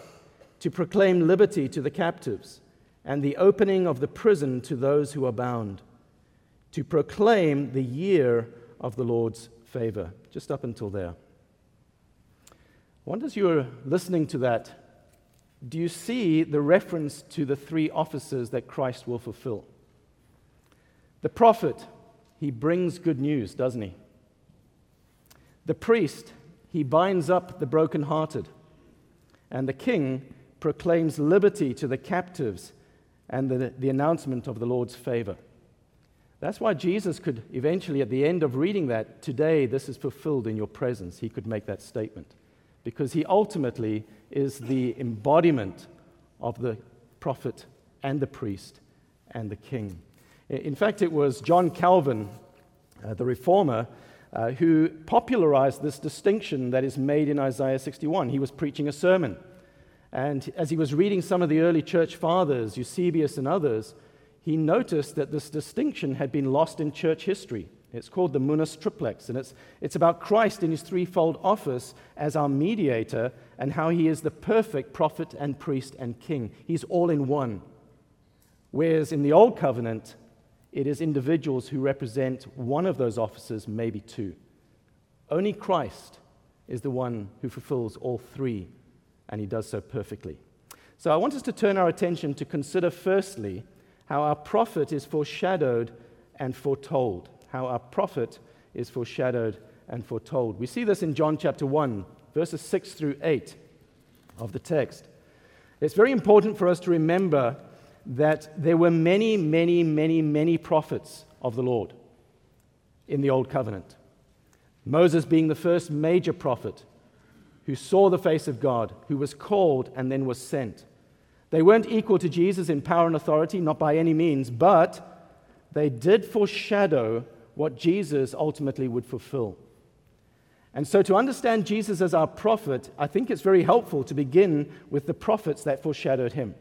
to 0.59 0.71
proclaim 0.71 1.27
liberty 1.27 1.69
to 1.69 1.83
the 1.83 1.91
captives, 1.91 2.59
and 3.03 3.21
the 3.21 3.37
opening 3.37 3.85
of 3.85 3.99
the 3.99 4.07
prison 4.07 4.59
to 4.61 4.75
those 4.75 5.13
who 5.13 5.23
are 5.23 5.31
bound, 5.31 5.83
to 6.71 6.83
proclaim 6.83 7.73
the 7.73 7.83
year 7.83 8.49
of 8.81 8.95
the 8.95 9.03
Lord's 9.03 9.49
favor. 9.65 10.11
Just 10.31 10.49
up 10.49 10.63
until 10.63 10.89
there. 10.89 11.13
I 12.49 12.55
wonder 13.05 13.27
as 13.27 13.35
you 13.35 13.51
are 13.51 13.67
listening 13.85 14.25
to 14.29 14.39
that, 14.39 14.71
do 15.69 15.77
you 15.77 15.87
see 15.87 16.41
the 16.41 16.61
reference 16.61 17.21
to 17.21 17.45
the 17.45 17.55
three 17.55 17.91
offices 17.91 18.49
that 18.49 18.65
Christ 18.67 19.07
will 19.07 19.19
fulfill? 19.19 19.63
The 21.21 21.29
prophet, 21.29 21.85
he 22.39 22.49
brings 22.49 22.97
good 22.97 23.19
news, 23.19 23.53
doesn't 23.53 23.83
he? 23.83 23.93
The 25.67 25.75
priest, 25.75 26.33
he 26.75 26.83
binds 26.83 27.29
up 27.29 27.61
the 27.61 27.65
brokenhearted. 27.65 28.49
And 29.49 29.65
the 29.65 29.71
king 29.71 30.33
proclaims 30.59 31.17
liberty 31.17 31.73
to 31.73 31.87
the 31.87 31.97
captives 31.97 32.73
and 33.29 33.49
the, 33.49 33.73
the 33.79 33.89
announcement 33.89 34.45
of 34.45 34.59
the 34.59 34.65
Lord's 34.65 34.93
favor. 34.93 35.37
That's 36.41 36.59
why 36.59 36.73
Jesus 36.73 37.17
could 37.17 37.43
eventually, 37.53 38.01
at 38.01 38.09
the 38.09 38.25
end 38.25 38.43
of 38.43 38.57
reading 38.57 38.87
that, 38.87 39.21
today 39.21 39.65
this 39.65 39.87
is 39.87 39.95
fulfilled 39.95 40.47
in 40.47 40.57
your 40.57 40.67
presence, 40.67 41.19
he 41.19 41.29
could 41.29 41.47
make 41.47 41.65
that 41.65 41.81
statement. 41.81 42.35
Because 42.83 43.13
he 43.13 43.23
ultimately 43.23 44.03
is 44.29 44.59
the 44.59 44.99
embodiment 44.99 45.87
of 46.41 46.59
the 46.59 46.77
prophet 47.21 47.67
and 48.03 48.19
the 48.19 48.27
priest 48.27 48.81
and 49.31 49.49
the 49.49 49.55
king. 49.55 49.97
In 50.49 50.75
fact, 50.75 51.01
it 51.01 51.13
was 51.13 51.39
John 51.39 51.69
Calvin, 51.69 52.27
uh, 53.01 53.13
the 53.13 53.23
reformer, 53.23 53.87
uh, 54.35 54.51
who 54.51 54.89
popularized 55.05 55.81
this 55.81 55.97
distinction 55.97 56.71
that 56.71 56.83
is 56.83 56.97
made 56.97 57.29
in 57.29 57.39
Isaiah 57.39 57.79
61. 57.79 58.29
He 58.29 58.39
was 58.39 58.51
preaching 58.51 58.87
a 58.87 58.91
sermon. 58.91 59.37
And 60.11 60.51
as 60.57 60.69
he 60.69 60.77
was 60.77 60.93
reading 60.93 61.21
some 61.21 61.41
of 61.41 61.49
the 61.49 61.61
early 61.61 61.81
church 61.81 62.17
fathers, 62.17 62.77
Eusebius 62.77 63.37
and 63.37 63.47
others, 63.47 63.95
he 64.41 64.57
noticed 64.57 65.15
that 65.15 65.31
this 65.31 65.49
distinction 65.49 66.15
had 66.15 66.31
been 66.31 66.51
lost 66.51 66.79
in 66.79 66.91
church 66.91 67.23
history. 67.23 67.67
It's 67.93 68.09
called 68.09 68.33
the 68.33 68.39
Munus 68.39 68.75
Triplex, 68.75 69.29
and 69.29 69.37
it's, 69.37 69.53
it's 69.79 69.95
about 69.95 70.19
Christ 70.19 70.63
in 70.63 70.71
his 70.71 70.81
threefold 70.81 71.39
office 71.41 71.95
as 72.17 72.35
our 72.35 72.49
mediator 72.49 73.31
and 73.57 73.71
how 73.71 73.87
he 73.87 74.09
is 74.09 74.21
the 74.21 74.31
perfect 74.31 74.91
prophet 74.91 75.33
and 75.39 75.57
priest 75.57 75.95
and 75.97 76.19
king. 76.19 76.51
He's 76.67 76.83
all 76.83 77.09
in 77.09 77.27
one. 77.27 77.61
Whereas 78.71 79.13
in 79.13 79.23
the 79.23 79.31
Old 79.31 79.57
Covenant, 79.57 80.15
it 80.75 80.85
is 80.85 81.01
individuals 81.01 81.69
who 81.69 81.79
represent 81.79 82.43
one 82.55 82.85
of 82.85 82.97
those 82.97 83.17
offices, 83.17 83.67
maybe 83.67 84.01
two. 84.01 84.35
Only 85.31 85.53
Christ 85.53 86.19
is 86.67 86.81
the 86.81 86.91
one 86.91 87.29
who 87.41 87.49
fulfills 87.49 87.95
all 87.95 88.19
three, 88.19 88.67
and 89.29 89.41
he 89.41 89.47
does 89.47 89.67
so 89.67 89.81
perfectly. 89.81 90.37
So 90.97 91.11
I 91.11 91.15
want 91.15 91.33
us 91.33 91.41
to 91.43 91.51
turn 91.51 91.77
our 91.77 91.87
attention 91.87 92.33
to 92.35 92.45
consider 92.45 92.91
firstly 92.91 93.63
how 94.05 94.21
our 94.21 94.35
prophet 94.35 94.91
is 94.91 95.05
foreshadowed 95.05 95.91
and 96.39 96.55
foretold 96.55 97.29
how 97.55 97.67
our 97.67 97.79
prophet 97.79 98.37
is 98.73 98.89
foreshadowed 98.89 99.57
and 99.87 100.05
foretold. 100.05 100.59
We 100.59 100.67
see 100.67 100.83
this 100.83 101.03
in 101.03 101.13
John 101.13 101.37
chapter 101.37 101.65
1, 101.65 102.05
verses 102.33 102.59
6 102.59 102.91
through 102.91 103.15
8 103.23 103.55
of 104.39 104.51
the 104.51 104.59
text. 104.59 105.07
It's 105.79 105.93
very 105.93 106.11
important 106.11 106.57
for 106.57 106.67
us 106.67 106.81
to 106.81 106.91
remember 106.91 107.55
that 108.05 108.61
there 108.61 108.77
were 108.77 108.91
many, 108.91 109.37
many, 109.37 109.83
many, 109.83 110.21
many 110.21 110.57
prophets 110.57 111.25
of 111.41 111.55
the 111.55 111.63
Lord 111.63 111.93
in 113.07 113.21
the 113.21 113.29
Old 113.29 113.49
Covenant. 113.49 113.95
Moses 114.85 115.25
being 115.25 115.47
the 115.47 115.55
first 115.55 115.89
major 115.89 116.33
prophet 116.33 116.83
who 117.65 117.75
saw 117.75 118.09
the 118.09 118.19
face 118.19 118.47
of 118.47 118.59
God, 118.59 118.93
who 119.07 119.17
was 119.17 119.33
called 119.33 119.89
and 119.95 120.11
then 120.11 120.25
was 120.25 120.39
sent. 120.39 120.85
They 121.49 121.61
weren't 121.61 121.87
equal 121.87 122.19
to 122.19 122.29
Jesus 122.29 122.69
in 122.69 122.81
power 122.81 123.07
and 123.07 123.15
authority, 123.15 123.59
not 123.59 123.79
by 123.79 123.97
any 123.97 124.13
means, 124.13 124.49
but 124.49 125.33
they 125.71 125.89
did 125.89 126.25
foreshadow 126.25 127.25
what 127.55 127.77
Jesus 127.77 128.33
ultimately 128.33 128.87
would 128.87 129.05
fulfill. 129.05 129.57
And 130.73 130.87
so, 130.87 131.01
to 131.03 131.15
understand 131.15 131.65
Jesus 131.65 132.01
as 132.01 132.13
our 132.13 132.27
prophet, 132.27 132.89
I 132.97 133.07
think 133.07 133.31
it's 133.31 133.41
very 133.41 133.63
helpful 133.63 134.03
to 134.03 134.13
begin 134.13 134.71
with 134.89 135.05
the 135.05 135.13
prophets 135.13 135.63
that 135.63 135.81
foreshadowed 135.81 136.33
him. 136.33 136.53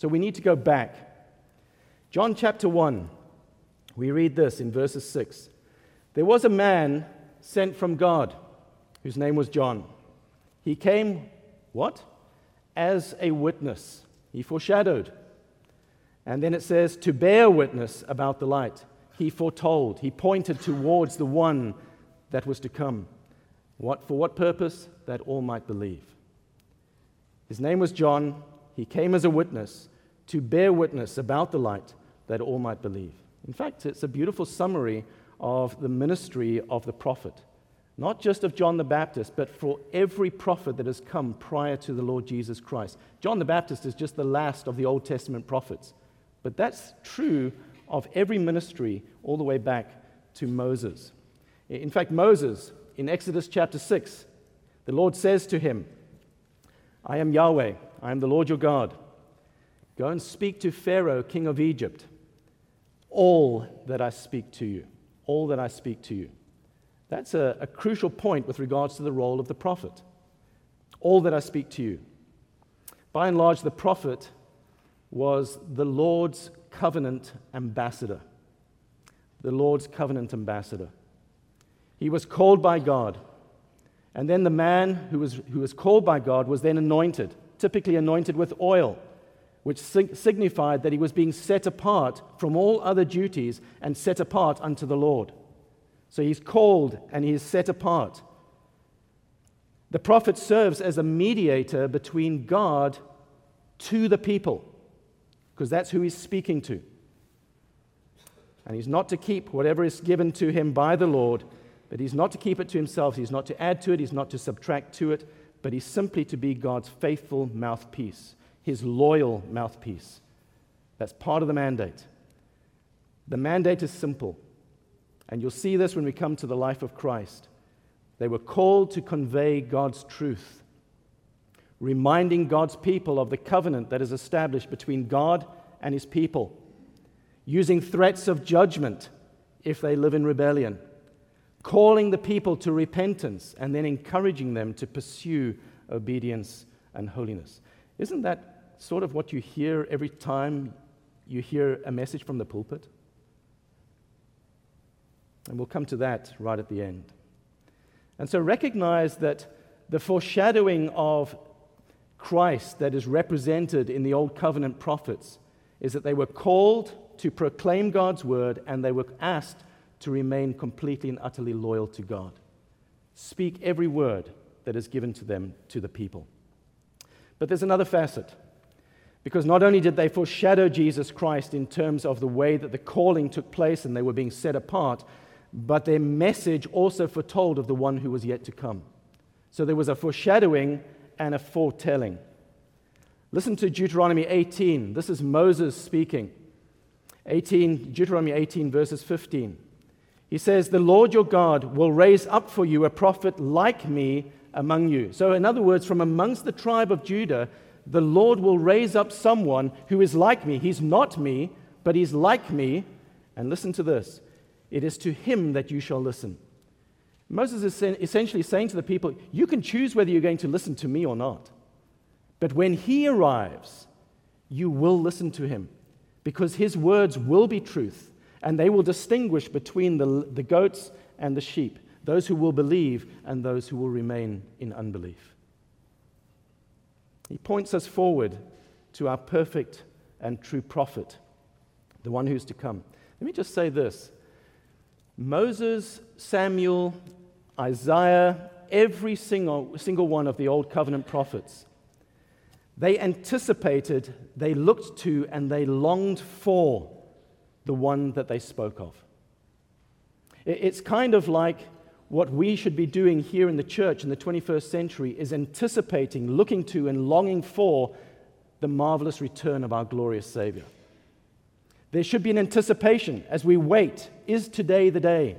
So, 0.00 0.08
we 0.08 0.18
need 0.18 0.34
to 0.36 0.40
go 0.40 0.56
back. 0.56 0.96
John 2.10 2.34
chapter 2.34 2.70
1, 2.70 3.10
we 3.96 4.10
read 4.10 4.34
this 4.34 4.58
in 4.58 4.72
verses 4.72 5.06
6. 5.10 5.50
There 6.14 6.24
was 6.24 6.46
a 6.46 6.48
man 6.48 7.04
sent 7.42 7.76
from 7.76 7.96
God 7.96 8.34
whose 9.02 9.18
name 9.18 9.36
was 9.36 9.50
John. 9.50 9.84
He 10.62 10.74
came, 10.74 11.28
what? 11.72 12.02
As 12.74 13.14
a 13.20 13.32
witness. 13.32 14.06
He 14.32 14.40
foreshadowed. 14.40 15.12
And 16.24 16.42
then 16.42 16.54
it 16.54 16.62
says, 16.62 16.96
to 16.96 17.12
bear 17.12 17.50
witness 17.50 18.02
about 18.08 18.40
the 18.40 18.46
light 18.46 18.86
he 19.18 19.28
foretold. 19.28 20.00
He 20.00 20.10
pointed 20.10 20.62
towards 20.62 21.16
the 21.18 21.26
one 21.26 21.74
that 22.30 22.46
was 22.46 22.58
to 22.60 22.70
come. 22.70 23.06
What, 23.76 24.08
for 24.08 24.16
what 24.16 24.34
purpose? 24.34 24.88
That 25.04 25.20
all 25.20 25.42
might 25.42 25.66
believe. 25.66 26.02
His 27.50 27.60
name 27.60 27.80
was 27.80 27.92
John. 27.92 28.42
He 28.76 28.86
came 28.86 29.14
as 29.14 29.26
a 29.26 29.30
witness 29.30 29.89
to 30.30 30.40
bear 30.40 30.72
witness 30.72 31.18
about 31.18 31.50
the 31.50 31.58
light 31.58 31.92
that 32.28 32.40
all 32.40 32.60
might 32.60 32.80
believe. 32.80 33.14
In 33.48 33.52
fact, 33.52 33.84
it's 33.84 34.04
a 34.04 34.08
beautiful 34.08 34.46
summary 34.46 35.04
of 35.40 35.80
the 35.80 35.88
ministry 35.88 36.60
of 36.70 36.86
the 36.86 36.92
prophet. 36.92 37.34
Not 37.98 38.20
just 38.20 38.44
of 38.44 38.54
John 38.54 38.76
the 38.76 38.84
Baptist, 38.84 39.32
but 39.34 39.50
for 39.50 39.80
every 39.92 40.30
prophet 40.30 40.76
that 40.76 40.86
has 40.86 41.00
come 41.00 41.34
prior 41.34 41.76
to 41.78 41.92
the 41.92 42.02
Lord 42.02 42.26
Jesus 42.26 42.60
Christ. 42.60 42.96
John 43.20 43.40
the 43.40 43.44
Baptist 43.44 43.84
is 43.84 43.92
just 43.92 44.14
the 44.14 44.22
last 44.22 44.68
of 44.68 44.76
the 44.76 44.86
Old 44.86 45.04
Testament 45.04 45.48
prophets. 45.48 45.94
But 46.44 46.56
that's 46.56 46.94
true 47.02 47.50
of 47.88 48.06
every 48.14 48.38
ministry 48.38 49.02
all 49.24 49.36
the 49.36 49.42
way 49.42 49.58
back 49.58 49.90
to 50.34 50.46
Moses. 50.46 51.10
In 51.68 51.90
fact, 51.90 52.12
Moses, 52.12 52.70
in 52.96 53.08
Exodus 53.08 53.48
chapter 53.48 53.80
6, 53.80 54.26
the 54.84 54.92
Lord 54.92 55.16
says 55.16 55.48
to 55.48 55.58
him, 55.58 55.86
I 57.04 57.18
am 57.18 57.32
Yahweh, 57.32 57.72
I 58.00 58.10
am 58.12 58.20
the 58.20 58.28
Lord 58.28 58.48
your 58.48 58.58
God. 58.58 58.94
Go 59.96 60.08
and 60.08 60.20
speak 60.20 60.60
to 60.60 60.70
Pharaoh, 60.70 61.22
king 61.22 61.46
of 61.46 61.60
Egypt, 61.60 62.06
all 63.10 63.66
that 63.86 64.00
I 64.00 64.10
speak 64.10 64.50
to 64.52 64.64
you. 64.64 64.86
All 65.26 65.48
that 65.48 65.58
I 65.58 65.68
speak 65.68 66.02
to 66.02 66.14
you. 66.14 66.30
That's 67.08 67.34
a, 67.34 67.56
a 67.60 67.66
crucial 67.66 68.10
point 68.10 68.46
with 68.46 68.58
regards 68.58 68.96
to 68.96 69.02
the 69.02 69.12
role 69.12 69.40
of 69.40 69.48
the 69.48 69.54
prophet. 69.54 70.02
All 71.00 71.20
that 71.22 71.34
I 71.34 71.40
speak 71.40 71.68
to 71.70 71.82
you. 71.82 72.00
By 73.12 73.28
and 73.28 73.36
large, 73.36 73.62
the 73.62 73.70
prophet 73.70 74.30
was 75.10 75.58
the 75.72 75.84
Lord's 75.84 76.50
covenant 76.70 77.32
ambassador. 77.52 78.20
The 79.42 79.50
Lord's 79.50 79.86
covenant 79.86 80.32
ambassador. 80.32 80.88
He 81.98 82.08
was 82.08 82.24
called 82.24 82.62
by 82.62 82.78
God. 82.78 83.18
And 84.14 84.28
then 84.28 84.44
the 84.44 84.50
man 84.50 84.94
who 85.10 85.18
was, 85.18 85.40
who 85.52 85.60
was 85.60 85.72
called 85.72 86.04
by 86.04 86.20
God 86.20 86.46
was 86.46 86.62
then 86.62 86.78
anointed 86.78 87.34
typically 87.60 87.94
anointed 87.94 88.36
with 88.36 88.54
oil, 88.60 88.98
which 89.62 89.78
sig- 89.78 90.16
signified 90.16 90.82
that 90.82 90.92
he 90.92 90.98
was 90.98 91.12
being 91.12 91.32
set 91.32 91.66
apart 91.66 92.22
from 92.38 92.56
all 92.56 92.80
other 92.82 93.04
duties 93.04 93.60
and 93.80 93.96
set 93.96 94.20
apart 94.20 94.58
unto 94.62 94.86
the 94.86 94.96
Lord. 94.96 95.32
So 96.08 96.22
he's 96.22 96.40
called 96.40 96.98
and 97.12 97.24
he 97.24 97.32
is 97.32 97.42
set 97.42 97.68
apart. 97.68 98.22
The 99.90 99.98
prophet 99.98 100.38
serves 100.38 100.80
as 100.80 100.98
a 100.98 101.02
mediator 101.02 101.88
between 101.88 102.46
God 102.46 102.98
to 103.78 104.08
the 104.08 104.18
people, 104.18 104.64
because 105.54 105.70
that's 105.70 105.90
who 105.90 106.00
he's 106.02 106.16
speaking 106.16 106.60
to. 106.62 106.82
And 108.66 108.76
he's 108.76 108.86
not 108.86 109.08
to 109.08 109.16
keep 109.16 109.52
whatever 109.52 109.82
is 109.82 110.00
given 110.00 110.32
to 110.32 110.50
him 110.50 110.72
by 110.72 110.94
the 110.94 111.06
Lord, 111.06 111.42
but 111.88 111.98
he's 111.98 112.14
not 112.14 112.30
to 112.32 112.38
keep 112.38 112.60
it 112.60 112.68
to 112.68 112.78
himself. 112.78 113.16
He's 113.16 113.32
not 113.32 113.46
to 113.46 113.60
add 113.60 113.80
to 113.82 113.92
it. 113.92 113.98
He's 113.98 114.12
not 114.12 114.30
to 114.30 114.38
subtract 114.38 114.94
to 114.96 115.10
it, 115.10 115.28
but 115.60 115.72
he's 115.72 115.84
simply 115.84 116.24
to 116.26 116.36
be 116.36 116.54
God's 116.54 116.88
faithful 116.88 117.50
mouthpiece, 117.52 118.36
his 118.62 118.82
loyal 118.82 119.42
mouthpiece. 119.50 120.20
That's 120.98 121.12
part 121.12 121.42
of 121.42 121.48
the 121.48 121.54
mandate. 121.54 122.04
The 123.28 123.36
mandate 123.36 123.82
is 123.82 123.90
simple. 123.90 124.38
And 125.28 125.40
you'll 125.40 125.50
see 125.50 125.76
this 125.76 125.94
when 125.94 126.04
we 126.04 126.12
come 126.12 126.36
to 126.36 126.46
the 126.46 126.56
life 126.56 126.82
of 126.82 126.94
Christ. 126.94 127.48
They 128.18 128.28
were 128.28 128.38
called 128.38 128.90
to 128.92 129.00
convey 129.00 129.60
God's 129.60 130.04
truth, 130.04 130.62
reminding 131.78 132.48
God's 132.48 132.76
people 132.76 133.18
of 133.18 133.30
the 133.30 133.36
covenant 133.36 133.90
that 133.90 134.02
is 134.02 134.12
established 134.12 134.68
between 134.68 135.08
God 135.08 135.46
and 135.80 135.94
his 135.94 136.04
people 136.04 136.56
using 137.50 137.80
threats 137.80 138.28
of 138.28 138.44
judgment 138.44 139.08
if 139.64 139.80
they 139.80 139.96
live 139.96 140.14
in 140.14 140.24
rebellion, 140.24 140.78
calling 141.62 142.10
the 142.10 142.18
people 142.18 142.56
to 142.56 142.72
repentance, 142.72 143.54
and 143.58 143.74
then 143.74 143.84
encouraging 143.84 144.54
them 144.54 144.72
to 144.74 144.86
pursue 144.86 145.54
obedience 145.90 146.64
and 146.94 147.08
holiness. 147.08 147.60
Isn't 148.00 148.22
that 148.22 148.72
sort 148.78 149.02
of 149.02 149.12
what 149.12 149.30
you 149.30 149.40
hear 149.40 149.86
every 149.90 150.08
time 150.08 150.72
you 151.26 151.42
hear 151.42 151.80
a 151.84 151.92
message 151.92 152.24
from 152.24 152.38
the 152.38 152.46
pulpit? 152.46 152.88
And 155.48 155.58
we'll 155.58 155.66
come 155.66 155.84
to 155.86 155.98
that 155.98 156.32
right 156.38 156.58
at 156.58 156.70
the 156.70 156.80
end. 156.80 157.04
And 158.18 158.28
so 158.28 158.38
recognize 158.38 159.16
that 159.18 159.46
the 159.90 160.00
foreshadowing 160.00 160.88
of 160.90 161.36
Christ 162.16 162.78
that 162.78 162.94
is 162.94 163.06
represented 163.06 163.90
in 163.90 164.02
the 164.02 164.14
Old 164.14 164.34
Covenant 164.34 164.78
prophets 164.78 165.38
is 165.78 165.92
that 165.92 166.02
they 166.02 166.14
were 166.14 166.26
called 166.26 166.92
to 167.18 167.30
proclaim 167.30 167.90
God's 167.90 168.24
word, 168.24 168.62
and 168.66 168.82
they 168.82 168.92
were 168.92 169.06
asked 169.20 169.62
to 170.00 170.10
remain 170.10 170.54
completely 170.54 171.10
and 171.10 171.18
utterly 171.20 171.52
loyal 171.52 171.86
to 171.88 172.02
God. 172.02 172.32
Speak 173.14 173.58
every 173.62 173.88
word 173.88 174.30
that 174.64 174.74
is 174.74 174.88
given 174.88 175.12
to 175.14 175.24
them 175.26 175.54
to 175.68 175.82
the 175.82 175.88
people. 175.88 176.26
But 177.40 177.48
there's 177.48 177.64
another 177.64 177.84
facet. 177.84 178.32
Because 179.24 179.44
not 179.44 179.62
only 179.62 179.80
did 179.80 179.96
they 179.96 180.08
foreshadow 180.08 180.68
Jesus 180.68 181.10
Christ 181.10 181.52
in 181.52 181.66
terms 181.66 182.04
of 182.04 182.20
the 182.20 182.28
way 182.28 182.56
that 182.56 182.70
the 182.70 182.78
calling 182.78 183.28
took 183.28 183.50
place 183.50 183.84
and 183.84 183.96
they 183.96 184.02
were 184.02 184.12
being 184.12 184.30
set 184.30 184.54
apart, 184.54 185.04
but 185.52 185.84
their 185.84 185.98
message 185.98 186.66
also 186.68 187.08
foretold 187.08 187.58
of 187.58 187.66
the 187.66 187.74
one 187.74 187.96
who 187.98 188.10
was 188.10 188.24
yet 188.24 188.44
to 188.44 188.52
come. 188.52 188.82
So 189.50 189.64
there 189.64 189.74
was 189.74 189.88
a 189.88 189.96
foreshadowing 189.96 190.82
and 191.18 191.34
a 191.34 191.38
foretelling. 191.38 192.18
Listen 193.32 193.56
to 193.56 193.68
Deuteronomy 193.68 194.26
18. 194.26 194.92
This 194.92 195.10
is 195.10 195.22
Moses 195.22 195.76
speaking. 195.76 196.30
18, 197.26 197.92
Deuteronomy 197.92 198.32
18, 198.32 198.70
verses 198.70 199.02
15. 199.02 199.56
He 200.28 200.38
says, 200.38 200.68
The 200.68 200.78
Lord 200.78 201.14
your 201.14 201.24
God 201.24 201.76
will 201.76 201.92
raise 201.92 202.26
up 202.26 202.50
for 202.50 202.64
you 202.64 202.84
a 202.84 202.90
prophet 202.90 203.40
like 203.40 203.88
me 203.88 204.32
among 204.54 204.88
you. 204.88 205.12
So, 205.12 205.32
in 205.32 205.44
other 205.44 205.62
words, 205.62 205.86
from 205.86 206.00
amongst 206.00 206.44
the 206.44 206.52
tribe 206.52 206.92
of 206.92 207.04
Judah, 207.04 207.48
the 207.86 208.00
Lord 208.00 208.40
will 208.40 208.58
raise 208.58 208.94
up 208.94 209.12
someone 209.12 209.72
who 209.88 210.00
is 210.00 210.14
like 210.14 210.46
me. 210.46 210.58
He's 210.58 210.80
not 210.80 211.18
me, 211.18 211.50
but 211.84 211.94
he's 211.94 212.12
like 212.12 212.50
me. 212.50 212.84
And 213.36 213.48
listen 213.48 213.72
to 213.74 213.82
this 213.82 214.20
it 214.70 214.84
is 214.84 214.98
to 214.98 215.12
him 215.12 215.52
that 215.54 215.70
you 215.70 215.80
shall 215.80 216.00
listen. 216.00 216.38
Moses 217.28 217.62
is 217.62 217.82
essentially 218.00 218.42
saying 218.42 218.68
to 218.68 218.76
the 218.76 218.82
people, 218.82 219.14
You 219.32 219.46
can 219.46 219.62
choose 219.62 219.94
whether 219.94 220.10
you're 220.10 220.20
going 220.20 220.36
to 220.38 220.48
listen 220.48 220.74
to 220.76 220.88
me 220.88 221.06
or 221.06 221.16
not. 221.16 221.50
But 222.40 222.52
when 222.54 222.74
he 222.74 223.06
arrives, 223.06 223.86
you 224.48 224.70
will 224.70 225.00
listen 225.00 225.30
to 225.32 225.46
him 225.46 225.68
because 226.24 226.56
his 226.56 226.76
words 226.76 227.16
will 227.16 227.46
be 227.46 227.60
truth, 227.60 228.10
and 228.42 228.58
they 228.58 228.68
will 228.68 228.82
distinguish 228.82 229.48
between 229.48 229.98
the, 229.98 230.26
the 230.32 230.42
goats 230.42 230.90
and 231.18 231.36
the 231.36 231.40
sheep, 231.40 231.78
those 232.04 232.26
who 232.26 232.34
will 232.34 232.52
believe 232.52 233.06
and 233.24 233.44
those 233.44 233.68
who 233.68 233.76
will 233.76 233.90
remain 233.90 234.42
in 234.58 234.72
unbelief. 234.72 235.34
He 237.28 237.38
points 237.38 237.74
us 237.74 237.86
forward 237.86 238.38
to 238.94 239.08
our 239.08 239.16
perfect 239.16 239.84
and 240.20 240.40
true 240.40 240.62
prophet, 240.62 241.18
the 242.02 242.10
one 242.10 242.26
who's 242.26 242.44
to 242.46 242.54
come. 242.54 242.82
Let 243.20 243.26
me 243.26 243.32
just 243.32 243.54
say 243.54 243.68
this 243.68 244.10
Moses, 245.16 246.00
Samuel, 246.16 246.94
Isaiah, 247.58 248.50
every 248.70 249.16
single, 249.16 249.76
single 249.78 250.08
one 250.08 250.26
of 250.26 250.36
the 250.36 250.48
Old 250.48 250.70
Covenant 250.70 251.06
prophets 251.06 251.66
they 252.80 252.98
anticipated, 252.98 254.14
they 254.36 254.54
looked 254.54 255.00
to, 255.00 255.26
and 255.30 255.50
they 255.50 255.66
longed 255.66 256.18
for 256.18 256.90
the 257.66 257.74
one 257.74 258.12
that 258.12 258.26
they 258.26 258.38
spoke 258.38 258.80
of. 258.80 258.94
It's 260.46 260.80
kind 260.80 261.12
of 261.14 261.28
like 261.28 261.58
what 262.10 262.28
we 262.28 262.56
should 262.56 262.74
be 262.74 262.86
doing 262.86 263.20
here 263.20 263.48
in 263.48 263.56
the 263.56 263.62
church 263.62 264.02
in 264.02 264.10
the 264.10 264.16
21st 264.16 264.64
century 264.64 265.12
is 265.16 265.32
anticipating, 265.32 266.28
looking 266.28 266.64
to, 266.64 266.88
and 266.88 267.08
longing 267.08 267.40
for 267.40 267.94
the 268.58 268.66
marvelous 268.66 269.20
return 269.20 269.62
of 269.62 269.72
our 269.72 269.84
glorious 269.84 270.26
Savior. 270.26 270.64
There 271.92 272.02
should 272.02 272.24
be 272.24 272.32
an 272.32 272.38
anticipation 272.38 273.22
as 273.28 273.44
we 273.44 273.56
wait 273.56 274.10
is 274.26 274.48
today 274.48 274.90
the 274.90 274.98
day? 274.98 275.36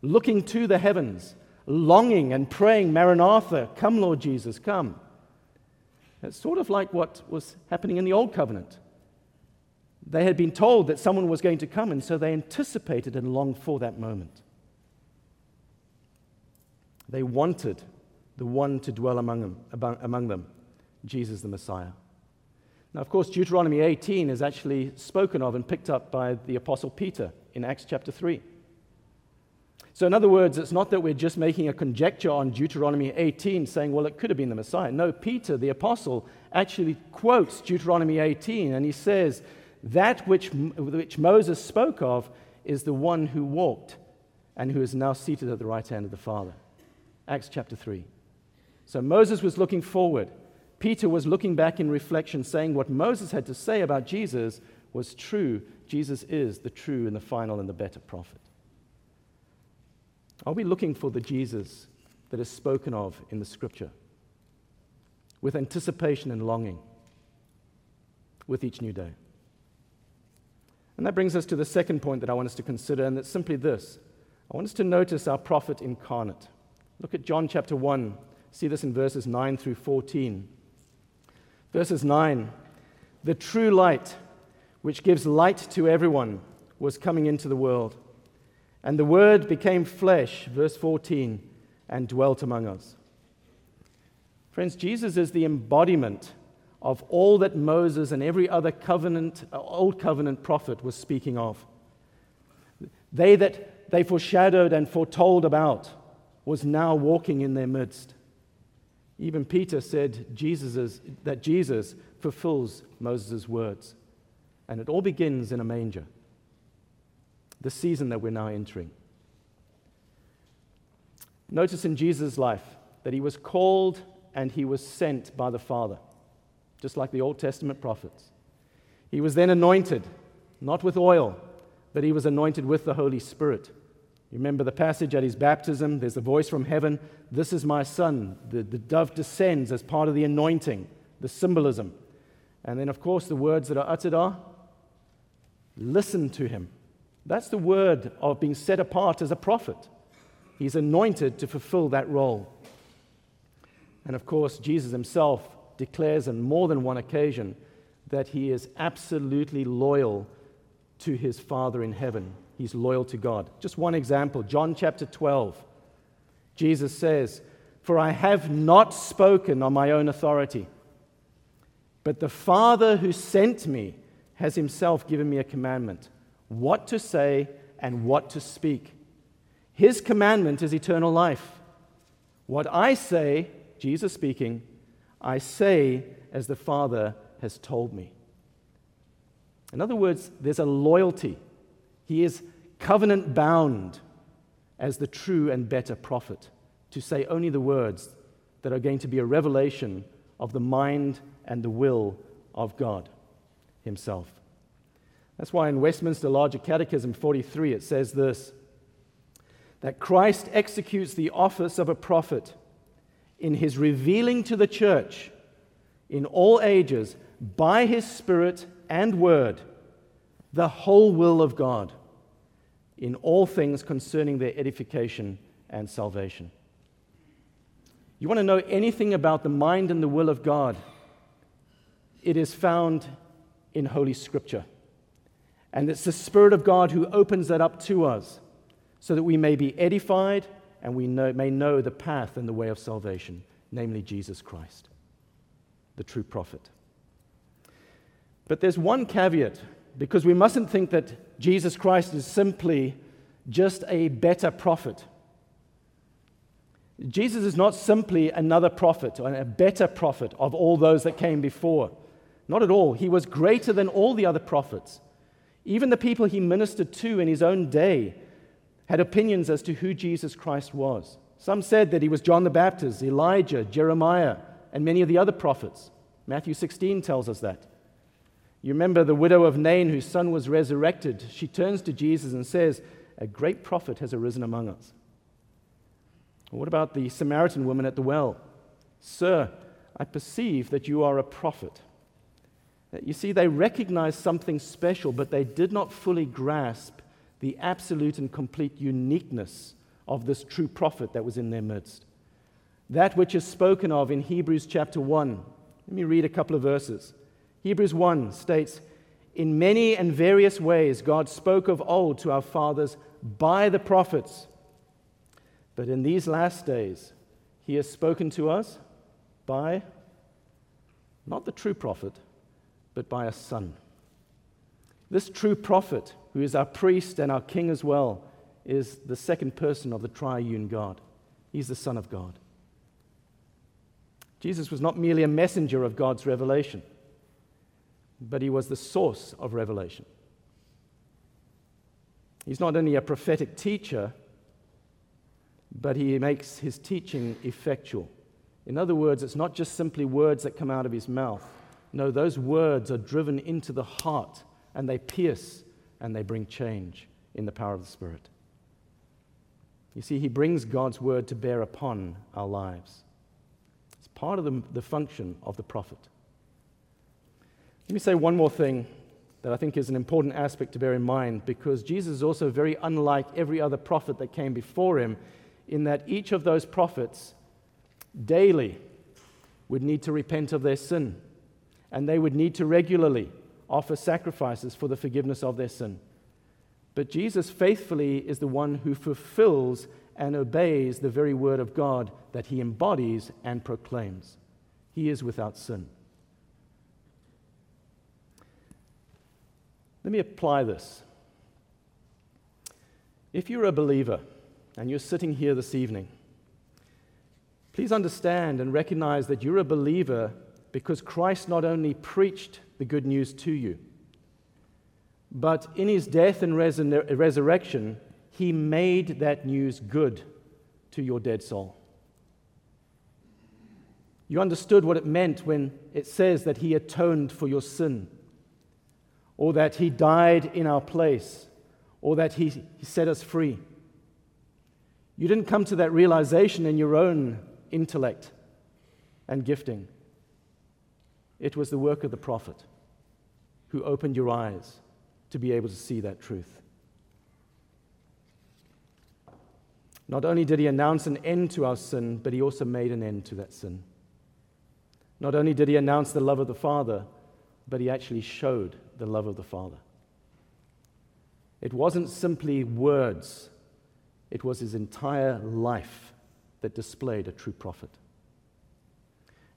Looking 0.00 0.42
to 0.44 0.66
the 0.66 0.78
heavens, 0.78 1.34
longing 1.66 2.32
and 2.32 2.48
praying, 2.48 2.94
Maranatha, 2.94 3.68
come, 3.76 4.00
Lord 4.00 4.20
Jesus, 4.20 4.58
come. 4.58 4.98
It's 6.22 6.40
sort 6.40 6.56
of 6.56 6.70
like 6.70 6.94
what 6.94 7.20
was 7.28 7.56
happening 7.68 7.98
in 7.98 8.06
the 8.06 8.14
Old 8.14 8.32
Covenant. 8.32 8.78
They 10.06 10.24
had 10.24 10.38
been 10.38 10.50
told 10.50 10.86
that 10.86 10.98
someone 10.98 11.28
was 11.28 11.42
going 11.42 11.58
to 11.58 11.66
come, 11.66 11.92
and 11.92 12.02
so 12.02 12.16
they 12.16 12.32
anticipated 12.32 13.16
and 13.16 13.34
longed 13.34 13.58
for 13.58 13.78
that 13.80 13.98
moment. 13.98 14.40
They 17.14 17.22
wanted 17.22 17.80
the 18.38 18.44
one 18.44 18.80
to 18.80 18.90
dwell 18.90 19.18
among 19.18 19.40
them, 19.40 19.56
among 20.02 20.26
them 20.26 20.46
Jesus 21.04 21.42
the 21.42 21.48
Messiah. 21.48 21.92
Now, 22.92 23.02
of 23.02 23.08
course, 23.08 23.30
Deuteronomy 23.30 23.82
18 23.82 24.28
is 24.28 24.42
actually 24.42 24.90
spoken 24.96 25.40
of 25.40 25.54
and 25.54 25.64
picked 25.64 25.88
up 25.90 26.10
by 26.10 26.34
the 26.48 26.56
Apostle 26.56 26.90
Peter 26.90 27.32
in 27.52 27.64
Acts 27.64 27.84
chapter 27.84 28.10
3. 28.10 28.42
So, 29.92 30.08
in 30.08 30.12
other 30.12 30.28
words, 30.28 30.58
it's 30.58 30.72
not 30.72 30.90
that 30.90 31.04
we're 31.04 31.14
just 31.14 31.36
making 31.36 31.68
a 31.68 31.72
conjecture 31.72 32.30
on 32.30 32.50
Deuteronomy 32.50 33.10
18 33.10 33.64
saying, 33.64 33.92
well, 33.92 34.06
it 34.06 34.18
could 34.18 34.30
have 34.30 34.36
been 34.36 34.48
the 34.48 34.56
Messiah. 34.56 34.90
No, 34.90 35.12
Peter, 35.12 35.56
the 35.56 35.68
apostle, 35.68 36.26
actually 36.52 36.96
quotes 37.12 37.60
Deuteronomy 37.60 38.18
18 38.18 38.74
and 38.74 38.84
he 38.84 38.90
says, 38.90 39.40
that 39.84 40.26
which, 40.26 40.52
which 40.52 41.16
Moses 41.16 41.64
spoke 41.64 42.02
of 42.02 42.28
is 42.64 42.82
the 42.82 42.92
one 42.92 43.28
who 43.28 43.44
walked 43.44 43.98
and 44.56 44.72
who 44.72 44.82
is 44.82 44.96
now 44.96 45.12
seated 45.12 45.48
at 45.48 45.60
the 45.60 45.66
right 45.66 45.86
hand 45.86 46.04
of 46.04 46.10
the 46.10 46.16
Father. 46.16 46.54
Acts 47.26 47.48
chapter 47.48 47.76
3. 47.76 48.04
So, 48.86 49.00
Moses 49.00 49.42
was 49.42 49.56
looking 49.56 49.82
forward. 49.82 50.30
Peter 50.78 51.08
was 51.08 51.26
looking 51.26 51.54
back 51.54 51.80
in 51.80 51.90
reflection, 51.90 52.44
saying 52.44 52.74
what 52.74 52.90
Moses 52.90 53.30
had 53.30 53.46
to 53.46 53.54
say 53.54 53.80
about 53.80 54.06
Jesus 54.06 54.60
was 54.92 55.14
true. 55.14 55.62
Jesus 55.86 56.22
is 56.24 56.58
the 56.58 56.70
true 56.70 57.06
and 57.06 57.16
the 57.16 57.20
final 57.20 57.60
and 57.60 57.68
the 57.68 57.72
better 57.72 58.00
prophet. 58.00 58.40
Are 60.46 60.52
we 60.52 60.64
looking 60.64 60.94
for 60.94 61.10
the 61.10 61.20
Jesus 61.20 61.86
that 62.30 62.40
is 62.40 62.48
spoken 62.48 62.92
of 62.92 63.20
in 63.30 63.38
the 63.38 63.44
scripture 63.44 63.90
with 65.40 65.56
anticipation 65.56 66.30
and 66.30 66.46
longing 66.46 66.78
with 68.46 68.64
each 68.64 68.82
new 68.82 68.92
day? 68.92 69.12
And 70.96 71.06
that 71.06 71.14
brings 71.14 71.34
us 71.34 71.46
to 71.46 71.56
the 71.56 71.64
second 71.64 72.02
point 72.02 72.20
that 72.20 72.30
I 72.30 72.34
want 72.34 72.46
us 72.46 72.54
to 72.56 72.62
consider, 72.62 73.04
and 73.04 73.18
it's 73.18 73.28
simply 73.28 73.56
this 73.56 73.98
I 74.52 74.56
want 74.56 74.66
us 74.66 74.74
to 74.74 74.84
notice 74.84 75.26
our 75.26 75.38
prophet 75.38 75.80
incarnate. 75.80 76.48
Look 77.00 77.14
at 77.14 77.22
John 77.22 77.48
chapter 77.48 77.76
1. 77.76 78.16
See 78.50 78.68
this 78.68 78.84
in 78.84 78.94
verses 78.94 79.26
9 79.26 79.56
through 79.56 79.74
14. 79.74 80.48
Verses 81.72 82.04
9 82.04 82.50
The 83.24 83.34
true 83.34 83.70
light, 83.70 84.16
which 84.82 85.02
gives 85.02 85.26
light 85.26 85.58
to 85.72 85.88
everyone, 85.88 86.40
was 86.78 86.98
coming 86.98 87.26
into 87.26 87.48
the 87.48 87.56
world. 87.56 87.96
And 88.82 88.98
the 88.98 89.04
Word 89.04 89.48
became 89.48 89.84
flesh, 89.84 90.46
verse 90.46 90.76
14, 90.76 91.42
and 91.88 92.06
dwelt 92.06 92.42
among 92.42 92.66
us. 92.66 92.96
Friends, 94.50 94.76
Jesus 94.76 95.16
is 95.16 95.32
the 95.32 95.44
embodiment 95.44 96.32
of 96.80 97.02
all 97.08 97.38
that 97.38 97.56
Moses 97.56 98.12
and 98.12 98.22
every 98.22 98.48
other 98.48 98.70
covenant, 98.70 99.46
uh, 99.52 99.58
old 99.58 99.98
covenant 99.98 100.42
prophet 100.42 100.84
was 100.84 100.94
speaking 100.94 101.38
of. 101.38 101.64
They 103.12 103.36
that 103.36 103.90
they 103.90 104.02
foreshadowed 104.02 104.72
and 104.72 104.88
foretold 104.88 105.44
about 105.44 105.88
was 106.44 106.64
now 106.64 106.94
walking 106.94 107.40
in 107.40 107.54
their 107.54 107.66
midst. 107.66 108.14
Even 109.18 109.44
Peter 109.44 109.80
said 109.80 110.26
Jesus 110.34 111.00
that 111.22 111.42
Jesus 111.42 111.94
fulfills 112.20 112.82
Moses' 113.00 113.48
words. 113.48 113.94
And 114.68 114.80
it 114.80 114.88
all 114.88 115.02
begins 115.02 115.52
in 115.52 115.60
a 115.60 115.64
manger, 115.64 116.04
the 117.60 117.70
season 117.70 118.08
that 118.08 118.20
we're 118.20 118.30
now 118.30 118.48
entering. 118.48 118.90
Notice 121.50 121.84
in 121.84 121.96
Jesus' 121.96 122.38
life 122.38 122.64
that 123.04 123.12
he 123.12 123.20
was 123.20 123.36
called 123.36 124.00
and 124.34 124.50
he 124.50 124.64
was 124.64 124.84
sent 124.84 125.36
by 125.36 125.50
the 125.50 125.58
Father, 125.58 125.98
just 126.80 126.96
like 126.96 127.12
the 127.12 127.20
Old 127.20 127.38
Testament 127.38 127.80
prophets. 127.80 128.30
He 129.10 129.20
was 129.20 129.34
then 129.34 129.50
anointed, 129.50 130.02
not 130.60 130.82
with 130.82 130.96
oil, 130.96 131.38
but 131.92 132.02
he 132.02 132.10
was 132.10 132.26
anointed 132.26 132.64
with 132.64 132.84
the 132.84 132.94
Holy 132.94 133.20
Spirit. 133.20 133.70
You 134.34 134.40
remember 134.40 134.64
the 134.64 134.72
passage 134.72 135.14
at 135.14 135.22
his 135.22 135.36
baptism? 135.36 136.00
There's 136.00 136.16
a 136.16 136.20
voice 136.20 136.48
from 136.48 136.64
heaven 136.64 136.98
This 137.30 137.52
is 137.52 137.64
my 137.64 137.84
son. 137.84 138.36
The, 138.50 138.64
the 138.64 138.78
dove 138.78 139.14
descends 139.14 139.70
as 139.70 139.80
part 139.80 140.08
of 140.08 140.16
the 140.16 140.24
anointing, 140.24 140.88
the 141.20 141.28
symbolism. 141.28 141.94
And 142.64 142.80
then, 142.80 142.88
of 142.88 143.00
course, 143.00 143.28
the 143.28 143.36
words 143.36 143.68
that 143.68 143.76
are 143.78 143.88
uttered 143.88 144.12
are 144.12 144.36
listen 145.76 146.30
to 146.30 146.48
him. 146.48 146.68
That's 147.24 147.48
the 147.48 147.58
word 147.58 148.10
of 148.20 148.40
being 148.40 148.56
set 148.56 148.80
apart 148.80 149.22
as 149.22 149.30
a 149.30 149.36
prophet. 149.36 149.76
He's 150.58 150.74
anointed 150.74 151.38
to 151.38 151.46
fulfill 151.46 151.88
that 151.90 152.08
role. 152.08 152.52
And 154.04 154.16
of 154.16 154.26
course, 154.26 154.58
Jesus 154.58 154.90
himself 154.90 155.48
declares 155.76 156.26
on 156.26 156.42
more 156.42 156.66
than 156.66 156.82
one 156.82 156.96
occasion 156.96 157.54
that 158.08 158.28
he 158.28 158.50
is 158.50 158.68
absolutely 158.78 159.64
loyal 159.64 160.26
to 161.00 161.14
his 161.14 161.38
Father 161.38 161.84
in 161.84 161.92
heaven. 161.92 162.34
He's 162.56 162.74
loyal 162.74 163.04
to 163.06 163.16
God. 163.16 163.50
Just 163.60 163.78
one 163.78 163.94
example 163.94 164.42
John 164.42 164.74
chapter 164.74 165.06
12. 165.06 165.62
Jesus 166.56 166.96
says, 166.96 167.42
For 167.82 167.98
I 167.98 168.10
have 168.10 168.50
not 168.50 168.94
spoken 168.94 169.62
on 169.62 169.72
my 169.72 169.90
own 169.90 170.08
authority, 170.08 170.68
but 172.04 172.20
the 172.20 172.28
Father 172.28 172.96
who 172.96 173.12
sent 173.12 173.66
me 173.66 173.96
has 174.34 174.54
himself 174.54 175.06
given 175.06 175.28
me 175.28 175.38
a 175.38 175.44
commandment 175.44 176.08
what 176.48 176.86
to 176.88 176.98
say 176.98 177.48
and 177.78 178.04
what 178.04 178.30
to 178.30 178.40
speak. 178.40 178.92
His 179.72 180.00
commandment 180.00 180.62
is 180.62 180.72
eternal 180.72 181.10
life. 181.10 181.58
What 182.46 182.66
I 182.72 182.94
say, 182.94 183.50
Jesus 183.78 184.12
speaking, 184.12 184.62
I 185.20 185.38
say 185.38 186.04
as 186.32 186.46
the 186.46 186.56
Father 186.56 187.14
has 187.40 187.58
told 187.58 187.92
me. 187.92 188.12
In 189.72 189.80
other 189.80 189.96
words, 189.96 190.30
there's 190.40 190.60
a 190.60 190.64
loyalty. 190.64 191.36
He 192.04 192.22
is 192.22 192.42
covenant 192.78 193.34
bound 193.34 194.00
as 194.78 194.98
the 194.98 195.06
true 195.06 195.50
and 195.50 195.68
better 195.68 195.94
prophet 195.94 196.50
to 196.90 197.00
say 197.00 197.24
only 197.26 197.48
the 197.48 197.60
words 197.60 198.10
that 198.62 198.72
are 198.72 198.78
going 198.78 198.98
to 198.98 199.08
be 199.08 199.18
a 199.18 199.24
revelation 199.24 200.04
of 200.38 200.52
the 200.52 200.60
mind 200.60 201.20
and 201.44 201.62
the 201.62 201.70
will 201.70 202.18
of 202.54 202.76
God 202.76 203.08
Himself. 203.82 204.28
That's 205.38 205.52
why 205.52 205.68
in 205.68 205.80
Westminster 205.80 206.28
Larger 206.28 206.58
Catechism 206.58 207.12
43 207.12 207.72
it 207.72 207.82
says 207.82 208.12
this 208.12 208.52
that 209.80 209.98
Christ 209.98 210.48
executes 210.52 211.12
the 211.12 211.28
office 211.30 211.78
of 211.78 211.90
a 211.90 211.94
prophet 211.94 212.54
in 213.38 213.52
his 213.52 213.76
revealing 213.76 214.42
to 214.44 214.56
the 214.56 214.66
church 214.66 215.30
in 216.08 216.24
all 216.24 216.58
ages 216.62 217.16
by 217.56 217.84
his 217.84 218.10
Spirit 218.10 218.64
and 218.88 219.16
Word 219.16 219.60
the 220.54 220.68
whole 220.68 221.12
will 221.12 221.42
of 221.42 221.56
God 221.56 221.92
in 222.96 223.16
all 223.16 223.44
things 223.44 223.82
concerning 223.82 224.38
their 224.38 224.52
edification 224.56 225.38
and 225.68 225.90
salvation. 225.90 226.52
You 228.20 228.28
want 228.28 228.38
to 228.38 228.44
know 228.44 228.62
anything 228.68 229.14
about 229.14 229.42
the 229.42 229.48
mind 229.48 229.90
and 229.90 230.00
the 230.00 230.08
will 230.08 230.28
of 230.28 230.44
God? 230.44 230.76
It 232.22 232.36
is 232.36 232.54
found 232.54 233.04
in 233.74 233.84
Holy 233.84 234.14
Scripture. 234.14 234.64
And 235.72 235.90
it's 235.90 236.04
the 236.04 236.12
Spirit 236.12 236.52
of 236.52 236.62
God 236.62 236.92
who 236.92 237.06
opens 237.06 237.48
that 237.48 237.60
up 237.60 237.82
to 237.84 238.04
us 238.04 238.38
so 239.00 239.16
that 239.16 239.24
we 239.24 239.36
may 239.36 239.56
be 239.56 239.76
edified 239.76 240.46
and 240.82 240.94
we 240.94 241.08
know, 241.08 241.32
may 241.32 241.50
know 241.50 241.82
the 241.82 241.90
path 241.90 242.36
and 242.36 242.48
the 242.48 242.52
way 242.52 242.68
of 242.68 242.78
salvation, 242.78 243.42
namely 243.72 244.02
Jesus 244.02 244.40
Christ, 244.40 244.88
the 245.96 246.04
true 246.04 246.22
prophet. 246.22 246.70
But 248.46 248.60
there's 248.60 248.78
one 248.78 249.04
caveat, 249.04 249.60
because 249.96 250.24
we 250.24 250.34
mustn't 250.34 250.70
think 250.70 250.90
that 250.90 251.38
Jesus 251.38 251.76
Christ 251.76 252.14
is 252.14 252.26
simply 252.26 252.96
just 253.48 253.84
a 253.88 254.08
better 254.08 254.50
prophet. 254.50 255.04
Jesus 257.08 257.44
is 257.44 257.56
not 257.56 257.74
simply 257.74 258.30
another 258.30 258.70
prophet 258.70 259.18
or 259.18 259.32
a 259.34 259.44
better 259.44 259.86
prophet 259.86 260.32
of 260.38 260.54
all 260.54 260.76
those 260.76 261.02
that 261.02 261.16
came 261.16 261.40
before. 261.40 261.90
Not 262.46 262.62
at 262.62 262.70
all. 262.70 262.92
He 262.92 263.08
was 263.08 263.26
greater 263.26 263.72
than 263.72 263.88
all 263.88 264.14
the 264.14 264.26
other 264.26 264.38
prophets. 264.38 265.00
Even 265.64 265.90
the 265.90 265.96
people 265.96 266.26
he 266.26 266.40
ministered 266.40 266.92
to 266.92 267.20
in 267.20 267.26
his 267.26 267.42
own 267.42 267.70
day 267.70 268.14
had 268.86 269.00
opinions 269.00 269.48
as 269.48 269.62
to 269.62 269.74
who 269.74 269.94
Jesus 269.94 270.36
Christ 270.36 270.74
was. 270.74 271.16
Some 271.38 271.62
said 271.62 271.90
that 271.90 272.02
he 272.02 272.08
was 272.08 272.20
John 272.20 272.44
the 272.44 272.50
Baptist, 272.50 273.02
Elijah, 273.02 273.64
Jeremiah, 273.64 274.36
and 274.72 274.84
many 274.84 275.02
of 275.02 275.08
the 275.08 275.18
other 275.18 275.32
prophets. 275.32 275.90
Matthew 276.26 276.54
16 276.54 277.02
tells 277.02 277.28
us 277.28 277.40
that. 277.40 277.66
You 278.64 278.72
remember 278.72 279.04
the 279.04 279.14
widow 279.14 279.44
of 279.44 279.58
Nain, 279.58 279.90
whose 279.90 280.06
son 280.06 280.30
was 280.30 280.48
resurrected. 280.48 281.22
She 281.30 281.46
turns 281.46 281.82
to 281.82 281.92
Jesus 281.92 282.32
and 282.32 282.46
says, 282.46 282.80
A 283.18 283.26
great 283.26 283.62
prophet 283.62 283.98
has 283.98 284.14
arisen 284.14 284.42
among 284.42 284.70
us. 284.70 284.94
What 286.50 286.66
about 286.66 286.94
the 286.94 287.10
Samaritan 287.10 287.66
woman 287.66 287.84
at 287.84 287.94
the 287.94 288.00
well? 288.00 288.38
Sir, 289.00 289.50
I 289.98 290.04
perceive 290.04 290.70
that 290.70 290.88
you 290.88 291.02
are 291.02 291.18
a 291.18 291.22
prophet. 291.22 291.82
Uh, 292.90 293.00
you 293.04 293.12
see, 293.12 293.32
they 293.32 293.48
recognized 293.48 294.20
something 294.20 294.58
special, 294.58 295.12
but 295.12 295.30
they 295.30 295.44
did 295.44 295.70
not 295.70 295.92
fully 295.92 296.24
grasp 296.24 297.00
the 297.40 297.58
absolute 297.60 298.16
and 298.16 298.32
complete 298.32 298.80
uniqueness 298.80 299.74
of 300.08 300.24
this 300.24 300.42
true 300.42 300.68
prophet 300.68 301.12
that 301.12 301.26
was 301.26 301.36
in 301.36 301.50
their 301.50 301.60
midst. 301.60 302.06
That 302.88 303.14
which 303.14 303.34
is 303.34 303.44
spoken 303.46 303.92
of 303.92 304.10
in 304.10 304.22
Hebrews 304.22 304.64
chapter 304.64 305.02
1. 305.02 305.44
Let 305.86 305.94
me 305.94 306.04
read 306.04 306.24
a 306.24 306.30
couple 306.30 306.56
of 306.56 306.62
verses. 306.62 307.12
Hebrews 307.64 307.92
1 307.92 308.30
states, 308.30 308.80
In 309.34 309.58
many 309.58 309.96
and 309.96 310.12
various 310.12 310.60
ways 310.60 311.02
God 311.02 311.28
spoke 311.28 311.66
of 311.66 311.82
old 311.84 312.18
to 312.18 312.30
our 312.30 312.40
fathers 312.40 312.96
by 313.20 313.68
the 313.68 313.80
prophets. 313.80 314.46
But 315.74 315.88
in 315.88 316.04
these 316.04 316.28
last 316.28 316.64
days, 316.64 317.12
he 317.66 317.74
has 317.74 317.90
spoken 317.90 318.30
to 318.30 318.48
us 318.48 318.78
by 319.46 319.82
not 321.26 321.44
the 321.44 321.52
true 321.52 321.74
prophet, 321.74 322.12
but 322.94 323.08
by 323.08 323.26
a 323.26 323.32
son. 323.32 323.74
This 325.10 325.28
true 325.28 325.56
prophet 325.56 326.14
who 326.34 326.42
is 326.42 326.54
our 326.54 326.66
priest 326.66 327.18
and 327.18 327.32
our 327.32 327.40
king 327.40 327.70
as 327.70 327.82
well, 327.82 328.22
is 328.66 328.98
the 329.06 329.16
second 329.16 329.56
person 329.56 329.92
of 329.92 330.02
the 330.02 330.08
triune 330.08 330.68
God. 330.68 331.00
He's 331.52 331.68
the 331.68 331.76
Son 331.76 331.96
of 331.96 332.10
God. 332.10 332.38
Jesus 334.40 334.70
was 334.70 334.80
not 334.80 334.98
merely 334.98 335.22
a 335.22 335.28
messenger 335.28 335.84
of 335.84 335.96
God's 335.96 336.26
revelation, 336.26 336.82
but 338.20 338.42
he 338.42 338.50
was 338.50 338.68
the 338.68 338.76
source 338.76 339.34
of 339.38 339.54
revelation. 339.54 340.04
He's 342.46 342.60
not 342.60 342.76
only 342.76 342.94
a 342.94 343.02
prophetic 343.02 343.56
teacher, 343.56 344.12
but 345.80 345.96
he 345.96 346.18
makes 346.18 346.58
his 346.58 346.78
teaching 346.78 347.36
effectual. 347.42 348.08
In 348.66 348.78
other 348.78 348.94
words, 348.94 349.22
it's 349.22 349.36
not 349.36 349.54
just 349.54 349.74
simply 349.74 350.04
words 350.04 350.42
that 350.44 350.56
come 350.56 350.70
out 350.70 350.86
of 350.86 350.92
his 350.92 351.08
mouth. 351.08 351.44
No, 351.92 352.10
those 352.10 352.38
words 352.38 352.90
are 352.90 352.98
driven 352.98 353.38
into 353.40 353.72
the 353.72 353.82
heart 353.82 354.42
and 354.74 354.88
they 354.88 354.98
pierce 354.98 355.64
and 356.00 356.14
they 356.14 356.22
bring 356.22 356.46
change 356.46 357.08
in 357.34 357.44
the 357.46 357.52
power 357.52 357.74
of 357.74 357.80
the 357.80 357.90
Spirit. 357.90 358.28
You 359.94 360.02
see, 360.02 360.18
He 360.18 360.28
brings 360.28 360.64
God's 360.64 361.00
word 361.00 361.28
to 361.28 361.34
bear 361.34 361.62
upon 361.62 362.16
our 362.34 362.46
lives. 362.46 363.04
It's 363.98 364.08
part 364.08 364.38
of 364.38 364.44
the, 364.44 364.62
the 364.72 364.82
function 364.82 365.36
of 365.42 365.56
the 365.56 365.62
prophet. 365.62 365.98
Let 367.88 367.92
me 367.92 368.00
say 368.00 368.14
one 368.14 368.36
more 368.36 368.50
thing 368.50 368.86
that 369.42 369.52
I 369.52 369.56
think 369.56 369.76
is 369.76 369.90
an 369.90 369.96
important 369.96 370.34
aspect 370.34 370.72
to 370.72 370.78
bear 370.78 370.94
in 370.94 371.02
mind 371.02 371.44
because 371.44 371.82
Jesus 371.82 372.14
is 372.14 372.22
also 372.22 372.48
very 372.48 372.76
unlike 372.82 373.26
every 373.36 373.60
other 373.60 373.76
prophet 373.76 374.18
that 374.18 374.32
came 374.32 374.54
before 374.54 374.98
him, 374.98 375.18
in 375.68 375.84
that 375.84 376.02
each 376.06 376.32
of 376.32 376.44
those 376.44 376.64
prophets 376.64 377.34
daily 378.24 378.78
would 379.68 379.82
need 379.82 380.02
to 380.02 380.12
repent 380.12 380.52
of 380.52 380.62
their 380.62 380.76
sin 380.76 381.20
and 381.90 382.08
they 382.08 382.18
would 382.18 382.34
need 382.34 382.54
to 382.56 382.66
regularly 382.66 383.30
offer 383.68 383.96
sacrifices 383.96 384.74
for 384.74 384.88
the 384.88 384.96
forgiveness 384.96 385.42
of 385.42 385.56
their 385.56 385.68
sin. 385.68 386.00
But 386.94 387.10
Jesus 387.10 387.50
faithfully 387.50 388.18
is 388.18 388.38
the 388.38 388.46
one 388.46 388.76
who 388.76 388.94
fulfills 388.94 389.88
and 390.16 390.36
obeys 390.36 390.98
the 390.98 391.08
very 391.08 391.34
word 391.34 391.60
of 391.60 391.74
God 391.74 392.10
that 392.32 392.46
he 392.46 392.60
embodies 392.60 393.30
and 393.42 393.64
proclaims. 393.64 394.36
He 394.92 395.08
is 395.08 395.22
without 395.22 395.56
sin. 395.56 395.86
Let 400.04 400.12
me 400.12 400.18
apply 400.20 400.64
this. 400.64 401.02
If 403.32 403.50
you're 403.50 403.64
a 403.64 403.72
believer 403.72 404.20
and 404.76 404.88
you're 404.88 404.98
sitting 404.98 405.32
here 405.32 405.54
this 405.54 405.74
evening, 405.74 406.08
Please 407.74 407.90
understand 407.90 408.60
and 408.60 408.72
recognize 408.72 409.26
that 409.26 409.42
you're 409.42 409.58
a 409.58 409.64
believer 409.64 410.32
because 410.70 411.02
Christ 411.02 411.48
not 411.48 411.64
only 411.64 411.92
preached 411.92 412.60
the 412.78 412.84
good 412.84 413.04
news 413.04 413.32
to 413.34 413.50
you, 413.50 413.78
but 415.32 415.66
in 415.74 415.88
his 415.88 416.06
death 416.06 416.44
and 416.44 416.56
resurrection, 416.56 417.96
he 418.30 418.52
made 418.52 419.18
that 419.18 419.44
news 419.44 419.80
good 419.80 420.22
to 420.92 421.02
your 421.02 421.18
dead 421.18 421.42
soul. 421.42 421.76
You 424.28 424.40
understood 424.40 424.84
what 424.84 424.96
it 424.96 425.04
meant 425.04 425.44
when 425.44 425.76
it 425.92 426.06
says 426.06 426.44
that 426.44 426.58
he 426.58 426.74
atoned 426.74 427.32
for 427.32 427.48
your 427.48 427.62
sin, 427.62 428.06
or 429.36 429.52
that 429.54 429.76
he 429.76 429.90
died 429.90 430.50
in 430.54 430.66
our 430.66 430.80
place, 430.80 431.46
or 432.00 432.16
that 432.16 432.34
he, 432.34 432.48
he 432.48 432.84
set 432.84 433.08
us 433.08 433.22
free. 433.22 433.58
You 435.16 435.28
didn't 435.28 435.46
come 435.46 435.64
to 435.66 435.76
that 435.76 435.92
realization 435.92 436.66
in 436.66 436.76
your 436.76 436.96
own 436.96 437.38
intellect 437.70 438.30
and 439.28 439.44
gifting. 439.44 439.88
It 441.40 441.56
was 441.56 441.70
the 441.70 441.78
work 441.78 442.04
of 442.04 442.10
the 442.10 442.16
prophet 442.16 442.62
who 443.68 443.82
opened 443.82 444.16
your 444.16 444.30
eyes 444.30 444.76
to 445.30 445.38
be 445.38 445.52
able 445.52 445.68
to 445.68 445.74
see 445.74 446.00
that 446.00 446.20
truth. 446.20 446.60
Not 450.06 450.24
only 450.24 450.44
did 450.44 450.58
he 450.58 450.66
announce 450.66 451.06
an 451.06 451.16
end 451.18 451.50
to 451.52 451.64
our 451.64 451.76
sin, 451.76 452.18
but 452.18 452.32
he 452.32 452.42
also 452.42 452.64
made 452.64 452.92
an 452.92 453.02
end 453.02 453.24
to 453.26 453.34
that 453.36 453.52
sin. 453.52 453.82
Not 455.18 455.34
only 455.34 455.54
did 455.54 455.68
he 455.68 455.76
announce 455.76 456.12
the 456.12 456.20
love 456.20 456.38
of 456.38 456.46
the 456.46 456.54
Father, 456.54 457.04
but 457.68 457.80
he 457.80 457.90
actually 457.90 458.20
showed 458.20 458.76
the 458.98 459.06
love 459.06 459.26
of 459.26 459.36
the 459.36 459.42
Father. 459.42 459.76
It 461.60 461.72
wasn't 461.72 462.10
simply 462.10 462.64
words, 462.64 463.48
it 464.30 464.44
was 464.44 464.60
his 464.60 464.74
entire 464.74 465.38
life 465.38 466.12
that 466.60 466.74
displayed 466.74 467.28
a 467.28 467.32
true 467.32 467.52
prophet. 467.52 467.90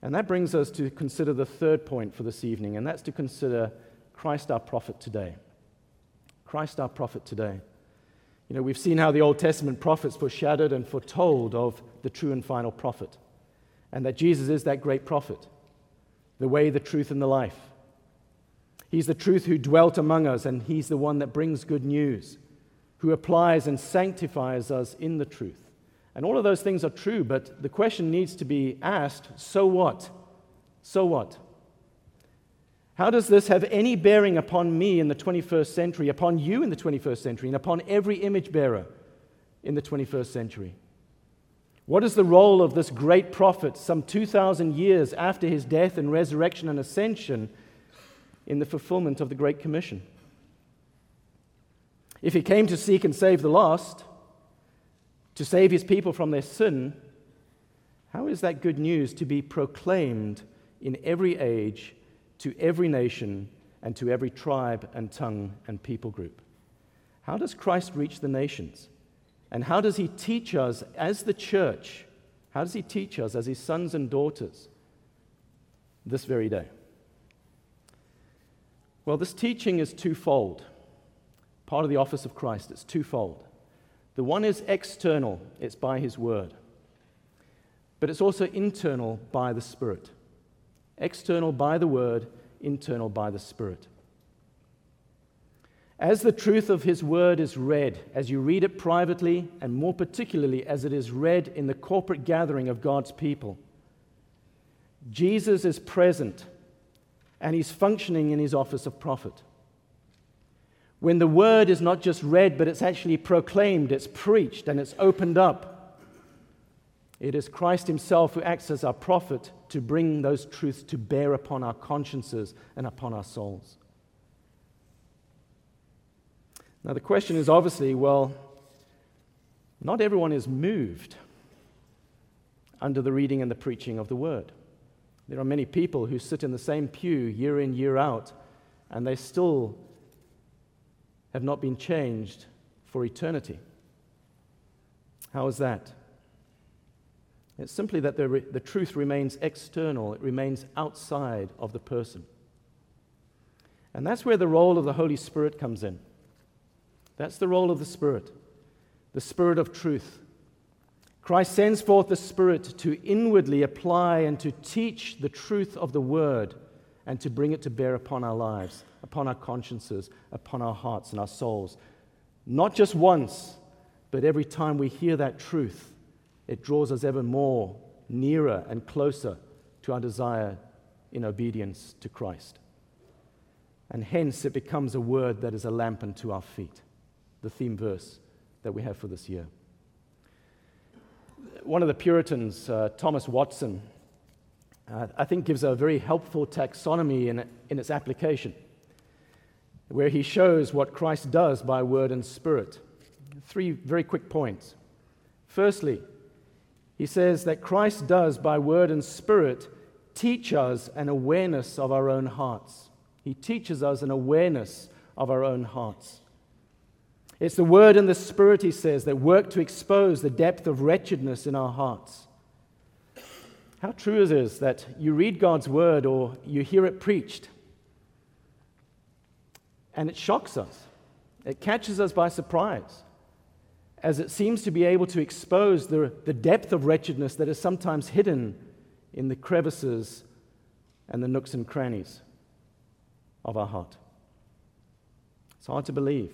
And 0.00 0.14
that 0.14 0.28
brings 0.28 0.54
us 0.54 0.70
to 0.72 0.90
consider 0.90 1.32
the 1.32 1.46
third 1.46 1.84
point 1.84 2.14
for 2.14 2.22
this 2.22 2.44
evening, 2.44 2.76
and 2.76 2.86
that's 2.86 3.02
to 3.02 3.12
consider 3.12 3.72
Christ 4.12 4.50
our 4.50 4.60
prophet 4.60 5.00
today. 5.00 5.36
Christ 6.44 6.80
our 6.80 6.88
prophet 6.88 7.26
today. 7.26 7.60
You 8.48 8.56
know, 8.56 8.62
we've 8.62 8.78
seen 8.78 8.96
how 8.96 9.10
the 9.10 9.20
Old 9.20 9.38
Testament 9.38 9.80
prophets 9.80 10.16
foreshadowed 10.16 10.72
and 10.72 10.86
foretold 10.86 11.54
of 11.54 11.82
the 12.02 12.10
true 12.10 12.32
and 12.32 12.44
final 12.44 12.72
prophet, 12.72 13.16
and 13.92 14.06
that 14.06 14.16
Jesus 14.16 14.48
is 14.48 14.64
that 14.64 14.80
great 14.80 15.04
prophet, 15.04 15.46
the 16.38 16.48
way, 16.48 16.70
the 16.70 16.80
truth, 16.80 17.10
and 17.10 17.20
the 17.20 17.26
life. 17.26 17.58
He's 18.90 19.06
the 19.06 19.14
truth 19.14 19.44
who 19.44 19.58
dwelt 19.58 19.98
among 19.98 20.26
us, 20.26 20.46
and 20.46 20.62
He's 20.62 20.88
the 20.88 20.96
one 20.96 21.18
that 21.18 21.32
brings 21.32 21.64
good 21.64 21.84
news, 21.84 22.38
who 22.98 23.12
applies 23.12 23.66
and 23.66 23.78
sanctifies 23.78 24.70
us 24.70 24.94
in 24.98 25.18
the 25.18 25.26
truth. 25.26 25.68
And 26.14 26.24
all 26.24 26.38
of 26.38 26.44
those 26.44 26.62
things 26.62 26.84
are 26.84 26.90
true, 26.90 27.22
but 27.22 27.62
the 27.62 27.68
question 27.68 28.10
needs 28.10 28.34
to 28.36 28.44
be 28.44 28.78
asked 28.82 29.28
so 29.36 29.66
what? 29.66 30.10
So 30.82 31.04
what? 31.04 31.38
How 32.94 33.10
does 33.10 33.28
this 33.28 33.46
have 33.46 33.62
any 33.64 33.94
bearing 33.94 34.36
upon 34.36 34.76
me 34.76 34.98
in 34.98 35.06
the 35.06 35.14
21st 35.14 35.68
century, 35.68 36.08
upon 36.08 36.38
you 36.38 36.64
in 36.64 36.70
the 36.70 36.76
21st 36.76 37.18
century, 37.18 37.48
and 37.48 37.54
upon 37.54 37.82
every 37.86 38.16
image 38.16 38.50
bearer 38.50 38.86
in 39.62 39.76
the 39.76 39.82
21st 39.82 40.26
century? 40.26 40.74
What 41.86 42.02
is 42.02 42.14
the 42.14 42.24
role 42.24 42.60
of 42.60 42.74
this 42.74 42.90
great 42.90 43.30
prophet 43.30 43.76
some 43.76 44.02
2,000 44.02 44.74
years 44.74 45.12
after 45.12 45.46
his 45.46 45.64
death 45.64 45.96
and 45.96 46.10
resurrection 46.10 46.68
and 46.68 46.78
ascension 46.78 47.48
in 48.48 48.58
the 48.58 48.66
fulfillment 48.66 49.20
of 49.20 49.28
the 49.28 49.36
Great 49.36 49.60
Commission? 49.60 50.02
If 52.20 52.34
he 52.34 52.42
came 52.42 52.66
to 52.66 52.76
seek 52.76 53.04
and 53.04 53.14
save 53.14 53.42
the 53.42 53.48
lost, 53.48 54.02
to 55.36 55.44
save 55.44 55.70
his 55.70 55.84
people 55.84 56.12
from 56.12 56.32
their 56.32 56.42
sin, 56.42 56.94
how 58.12 58.26
is 58.26 58.40
that 58.40 58.60
good 58.60 58.80
news 58.80 59.14
to 59.14 59.24
be 59.24 59.40
proclaimed 59.40 60.42
in 60.80 60.98
every 61.04 61.38
age 61.38 61.94
to 62.38 62.54
every 62.58 62.88
nation 62.88 63.48
and 63.82 63.94
to 63.96 64.10
every 64.10 64.30
tribe 64.30 64.88
and 64.94 65.10
tongue 65.10 65.54
and 65.66 65.82
people 65.82 66.10
group. 66.10 66.40
How 67.22 67.36
does 67.36 67.54
Christ 67.54 67.92
reach 67.94 68.20
the 68.20 68.28
nations? 68.28 68.88
And 69.50 69.64
how 69.64 69.80
does 69.80 69.96
he 69.96 70.08
teach 70.08 70.54
us 70.54 70.82
as 70.96 71.22
the 71.22 71.34
church? 71.34 72.04
How 72.50 72.64
does 72.64 72.72
he 72.72 72.82
teach 72.82 73.18
us 73.18 73.34
as 73.34 73.46
his 73.46 73.58
sons 73.58 73.94
and 73.94 74.10
daughters 74.10 74.68
this 76.06 76.24
very 76.24 76.48
day? 76.48 76.66
Well, 79.08 79.16
this 79.16 79.32
teaching 79.32 79.78
is 79.78 79.94
twofold. 79.94 80.66
Part 81.64 81.82
of 81.82 81.88
the 81.88 81.96
office 81.96 82.26
of 82.26 82.34
Christ, 82.34 82.70
it's 82.70 82.84
twofold. 82.84 83.42
The 84.16 84.22
one 84.22 84.44
is 84.44 84.62
external, 84.68 85.40
it's 85.58 85.74
by 85.74 85.98
his 85.98 86.18
word, 86.18 86.52
but 88.00 88.10
it's 88.10 88.20
also 88.20 88.48
internal 88.48 89.18
by 89.32 89.54
the 89.54 89.62
Spirit 89.62 90.10
external 90.98 91.52
by 91.52 91.78
the 91.78 91.86
word, 91.86 92.26
internal 92.60 93.08
by 93.08 93.30
the 93.30 93.38
Spirit. 93.38 93.86
As 95.98 96.20
the 96.20 96.30
truth 96.30 96.68
of 96.68 96.82
his 96.82 97.02
word 97.02 97.40
is 97.40 97.56
read, 97.56 97.98
as 98.14 98.28
you 98.28 98.40
read 98.40 98.62
it 98.62 98.76
privately, 98.76 99.48
and 99.62 99.74
more 99.74 99.94
particularly 99.94 100.66
as 100.66 100.84
it 100.84 100.92
is 100.92 101.10
read 101.10 101.48
in 101.48 101.66
the 101.66 101.72
corporate 101.72 102.26
gathering 102.26 102.68
of 102.68 102.82
God's 102.82 103.10
people, 103.10 103.56
Jesus 105.10 105.64
is 105.64 105.78
present 105.78 106.44
and 107.40 107.54
he's 107.54 107.70
functioning 107.70 108.30
in 108.30 108.38
his 108.38 108.54
office 108.54 108.86
of 108.86 108.98
prophet. 108.98 109.42
When 111.00 111.18
the 111.18 111.26
word 111.26 111.70
is 111.70 111.80
not 111.80 112.00
just 112.00 112.22
read, 112.22 112.58
but 112.58 112.66
it's 112.66 112.82
actually 112.82 113.16
proclaimed, 113.16 113.92
it's 113.92 114.08
preached, 114.08 114.66
and 114.66 114.80
it's 114.80 114.94
opened 114.98 115.38
up, 115.38 115.78
it 117.20 117.34
is 117.34 117.48
Christ 117.48 117.86
Himself 117.86 118.34
who 118.34 118.42
acts 118.42 118.70
as 118.70 118.84
our 118.84 118.92
prophet 118.92 119.50
to 119.70 119.80
bring 119.80 120.22
those 120.22 120.46
truths 120.46 120.82
to 120.84 120.98
bear 120.98 121.34
upon 121.34 121.64
our 121.64 121.74
consciences 121.74 122.54
and 122.76 122.86
upon 122.86 123.12
our 123.12 123.24
souls. 123.24 123.76
Now, 126.84 126.92
the 126.92 127.00
question 127.00 127.36
is 127.36 127.48
obviously 127.48 127.94
well, 127.94 128.32
not 129.80 130.00
everyone 130.00 130.32
is 130.32 130.46
moved 130.46 131.16
under 132.80 133.02
the 133.02 133.12
reading 133.12 133.42
and 133.42 133.50
the 133.50 133.56
preaching 133.56 133.98
of 133.98 134.08
the 134.08 134.16
word. 134.16 134.52
There 135.28 135.38
are 135.38 135.44
many 135.44 135.66
people 135.66 136.06
who 136.06 136.18
sit 136.18 136.42
in 136.42 136.52
the 136.52 136.58
same 136.58 136.88
pew 136.88 137.18
year 137.18 137.60
in, 137.60 137.74
year 137.74 137.96
out, 137.96 138.32
and 138.90 139.06
they 139.06 139.16
still 139.16 139.76
have 141.34 141.42
not 141.42 141.60
been 141.60 141.76
changed 141.76 142.46
for 142.86 143.04
eternity. 143.04 143.58
How 145.34 145.46
is 145.46 145.58
that? 145.58 145.92
It's 147.58 147.72
simply 147.72 148.00
that 148.00 148.16
the, 148.16 148.28
re- 148.28 148.44
the 148.50 148.60
truth 148.60 148.96
remains 148.96 149.36
external, 149.42 150.14
it 150.14 150.20
remains 150.20 150.64
outside 150.76 151.50
of 151.58 151.72
the 151.72 151.80
person. 151.80 152.24
And 153.92 154.06
that's 154.06 154.24
where 154.24 154.36
the 154.36 154.46
role 154.46 154.78
of 154.78 154.84
the 154.84 154.92
Holy 154.92 155.16
Spirit 155.16 155.58
comes 155.58 155.82
in. 155.82 155.98
That's 157.16 157.36
the 157.36 157.48
role 157.48 157.70
of 157.70 157.80
the 157.80 157.84
Spirit, 157.84 158.30
the 159.12 159.20
Spirit 159.20 159.58
of 159.58 159.72
truth. 159.72 160.20
Christ 161.28 161.52
sends 161.52 161.82
forth 161.82 162.08
the 162.08 162.16
Spirit 162.16 162.64
to 162.78 162.98
inwardly 163.06 163.62
apply 163.62 164.20
and 164.20 164.40
to 164.40 164.50
teach 164.50 165.18
the 165.20 165.28
truth 165.28 165.76
of 165.76 165.92
the 165.92 166.00
Word 166.00 166.54
and 167.04 167.20
to 167.20 167.28
bring 167.28 167.52
it 167.52 167.60
to 167.60 167.68
bear 167.68 167.94
upon 167.94 168.24
our 168.24 168.34
lives, 168.34 168.82
upon 169.02 169.28
our 169.28 169.34
consciences, 169.34 170.08
upon 170.32 170.62
our 170.62 170.72
hearts 170.74 171.10
and 171.10 171.20
our 171.20 171.26
souls. 171.26 171.76
Not 172.46 172.74
just 172.74 172.94
once, 172.94 173.56
but 174.10 174.24
every 174.24 174.46
time 174.46 174.78
we 174.78 174.88
hear 174.88 175.18
that 175.18 175.38
truth 175.38 175.92
it 176.46 176.62
draws 176.62 176.90
us 176.90 177.04
ever 177.04 177.22
more 177.22 177.76
nearer 178.08 178.64
and 178.66 178.86
closer 178.86 179.36
to 179.82 179.92
our 179.92 180.00
desire 180.00 180.56
in 181.12 181.26
obedience 181.26 181.94
to 182.00 182.08
Christ. 182.08 182.58
And 183.90 184.02
hence 184.02 184.46
it 184.46 184.54
becomes 184.54 184.94
a 184.94 185.00
word 185.00 185.42
that 185.42 185.52
is 185.52 185.66
a 185.66 185.70
lamp 185.70 186.02
unto 186.02 186.30
our 186.30 186.40
feet, 186.40 186.80
the 187.42 187.50
theme 187.50 187.76
verse 187.76 188.18
that 188.62 188.72
we 188.72 188.80
have 188.80 188.96
for 188.96 189.08
this 189.08 189.28
year. 189.28 189.46
One 191.68 191.82
of 191.82 191.88
the 191.88 191.92
Puritans, 191.92 192.70
uh, 192.70 192.88
Thomas 192.96 193.28
Watson, 193.28 193.82
uh, 194.90 195.08
I 195.18 195.26
think 195.26 195.44
gives 195.44 195.64
a 195.64 195.74
very 195.74 195.98
helpful 195.98 196.46
taxonomy 196.46 197.26
in, 197.26 197.44
in 197.68 197.78
its 197.78 197.90
application, 197.90 198.54
where 199.88 200.08
he 200.08 200.22
shows 200.22 200.72
what 200.72 200.94
Christ 200.94 201.30
does 201.30 201.60
by 201.60 201.82
word 201.82 202.10
and 202.10 202.24
spirit. 202.24 202.78
Three 203.44 203.72
very 203.72 204.02
quick 204.02 204.30
points. 204.30 204.76
Firstly, 205.46 206.00
he 206.96 207.04
says 207.04 207.44
that 207.44 207.60
Christ 207.60 208.06
does, 208.06 208.38
by 208.38 208.58
word 208.58 208.90
and 208.90 209.04
spirit, 209.04 209.68
teach 210.14 210.54
us 210.54 210.88
an 210.96 211.10
awareness 211.10 211.78
of 211.78 211.92
our 211.92 212.08
own 212.08 212.24
hearts. 212.24 212.88
He 213.22 213.34
teaches 213.34 213.82
us 213.82 214.00
an 214.00 214.10
awareness 214.10 214.88
of 215.18 215.30
our 215.30 215.44
own 215.44 215.64
hearts. 215.64 216.22
It's 217.40 217.54
the 217.54 217.64
word 217.64 217.96
and 217.96 218.08
the 218.08 218.14
spirit, 218.14 218.62
he 218.62 218.72
says, 218.72 219.04
that 219.04 219.16
work 219.16 219.50
to 219.50 219.60
expose 219.60 220.22
the 220.22 220.30
depth 220.30 220.66
of 220.66 220.82
wretchedness 220.82 221.46
in 221.46 221.54
our 221.54 221.72
hearts. 221.72 222.26
How 223.80 223.92
true 223.92 224.22
it 224.22 224.32
is 224.32 224.58
that 224.58 224.84
you 224.98 225.14
read 225.14 225.38
God's 225.38 225.68
word 225.68 226.04
or 226.04 226.36
you 226.44 226.62
hear 226.62 226.84
it 226.84 226.98
preached, 226.98 227.48
and 229.94 230.10
it 230.10 230.16
shocks 230.16 230.56
us, 230.56 230.84
it 231.44 231.60
catches 231.60 232.00
us 232.00 232.12
by 232.12 232.28
surprise. 232.28 233.02
as 234.02 234.20
it 234.20 234.30
seems 234.30 234.62
to 234.62 234.70
be 234.70 234.84
able 234.84 235.06
to 235.06 235.20
expose 235.20 235.88
the, 235.88 236.12
the 236.24 236.32
depth 236.32 236.72
of 236.72 236.86
wretchedness 236.86 237.34
that 237.36 237.48
is 237.48 237.60
sometimes 237.60 238.08
hidden 238.08 238.56
in 239.12 239.28
the 239.28 239.36
crevices 239.36 240.24
and 241.08 241.22
the 241.22 241.28
nooks 241.28 241.54
and 241.54 241.66
crannies 241.66 242.20
of 243.44 243.56
our 243.56 243.66
heart. 243.66 243.96
It's 245.58 245.66
hard 245.66 245.84
to 245.86 245.92
believe. 245.92 246.32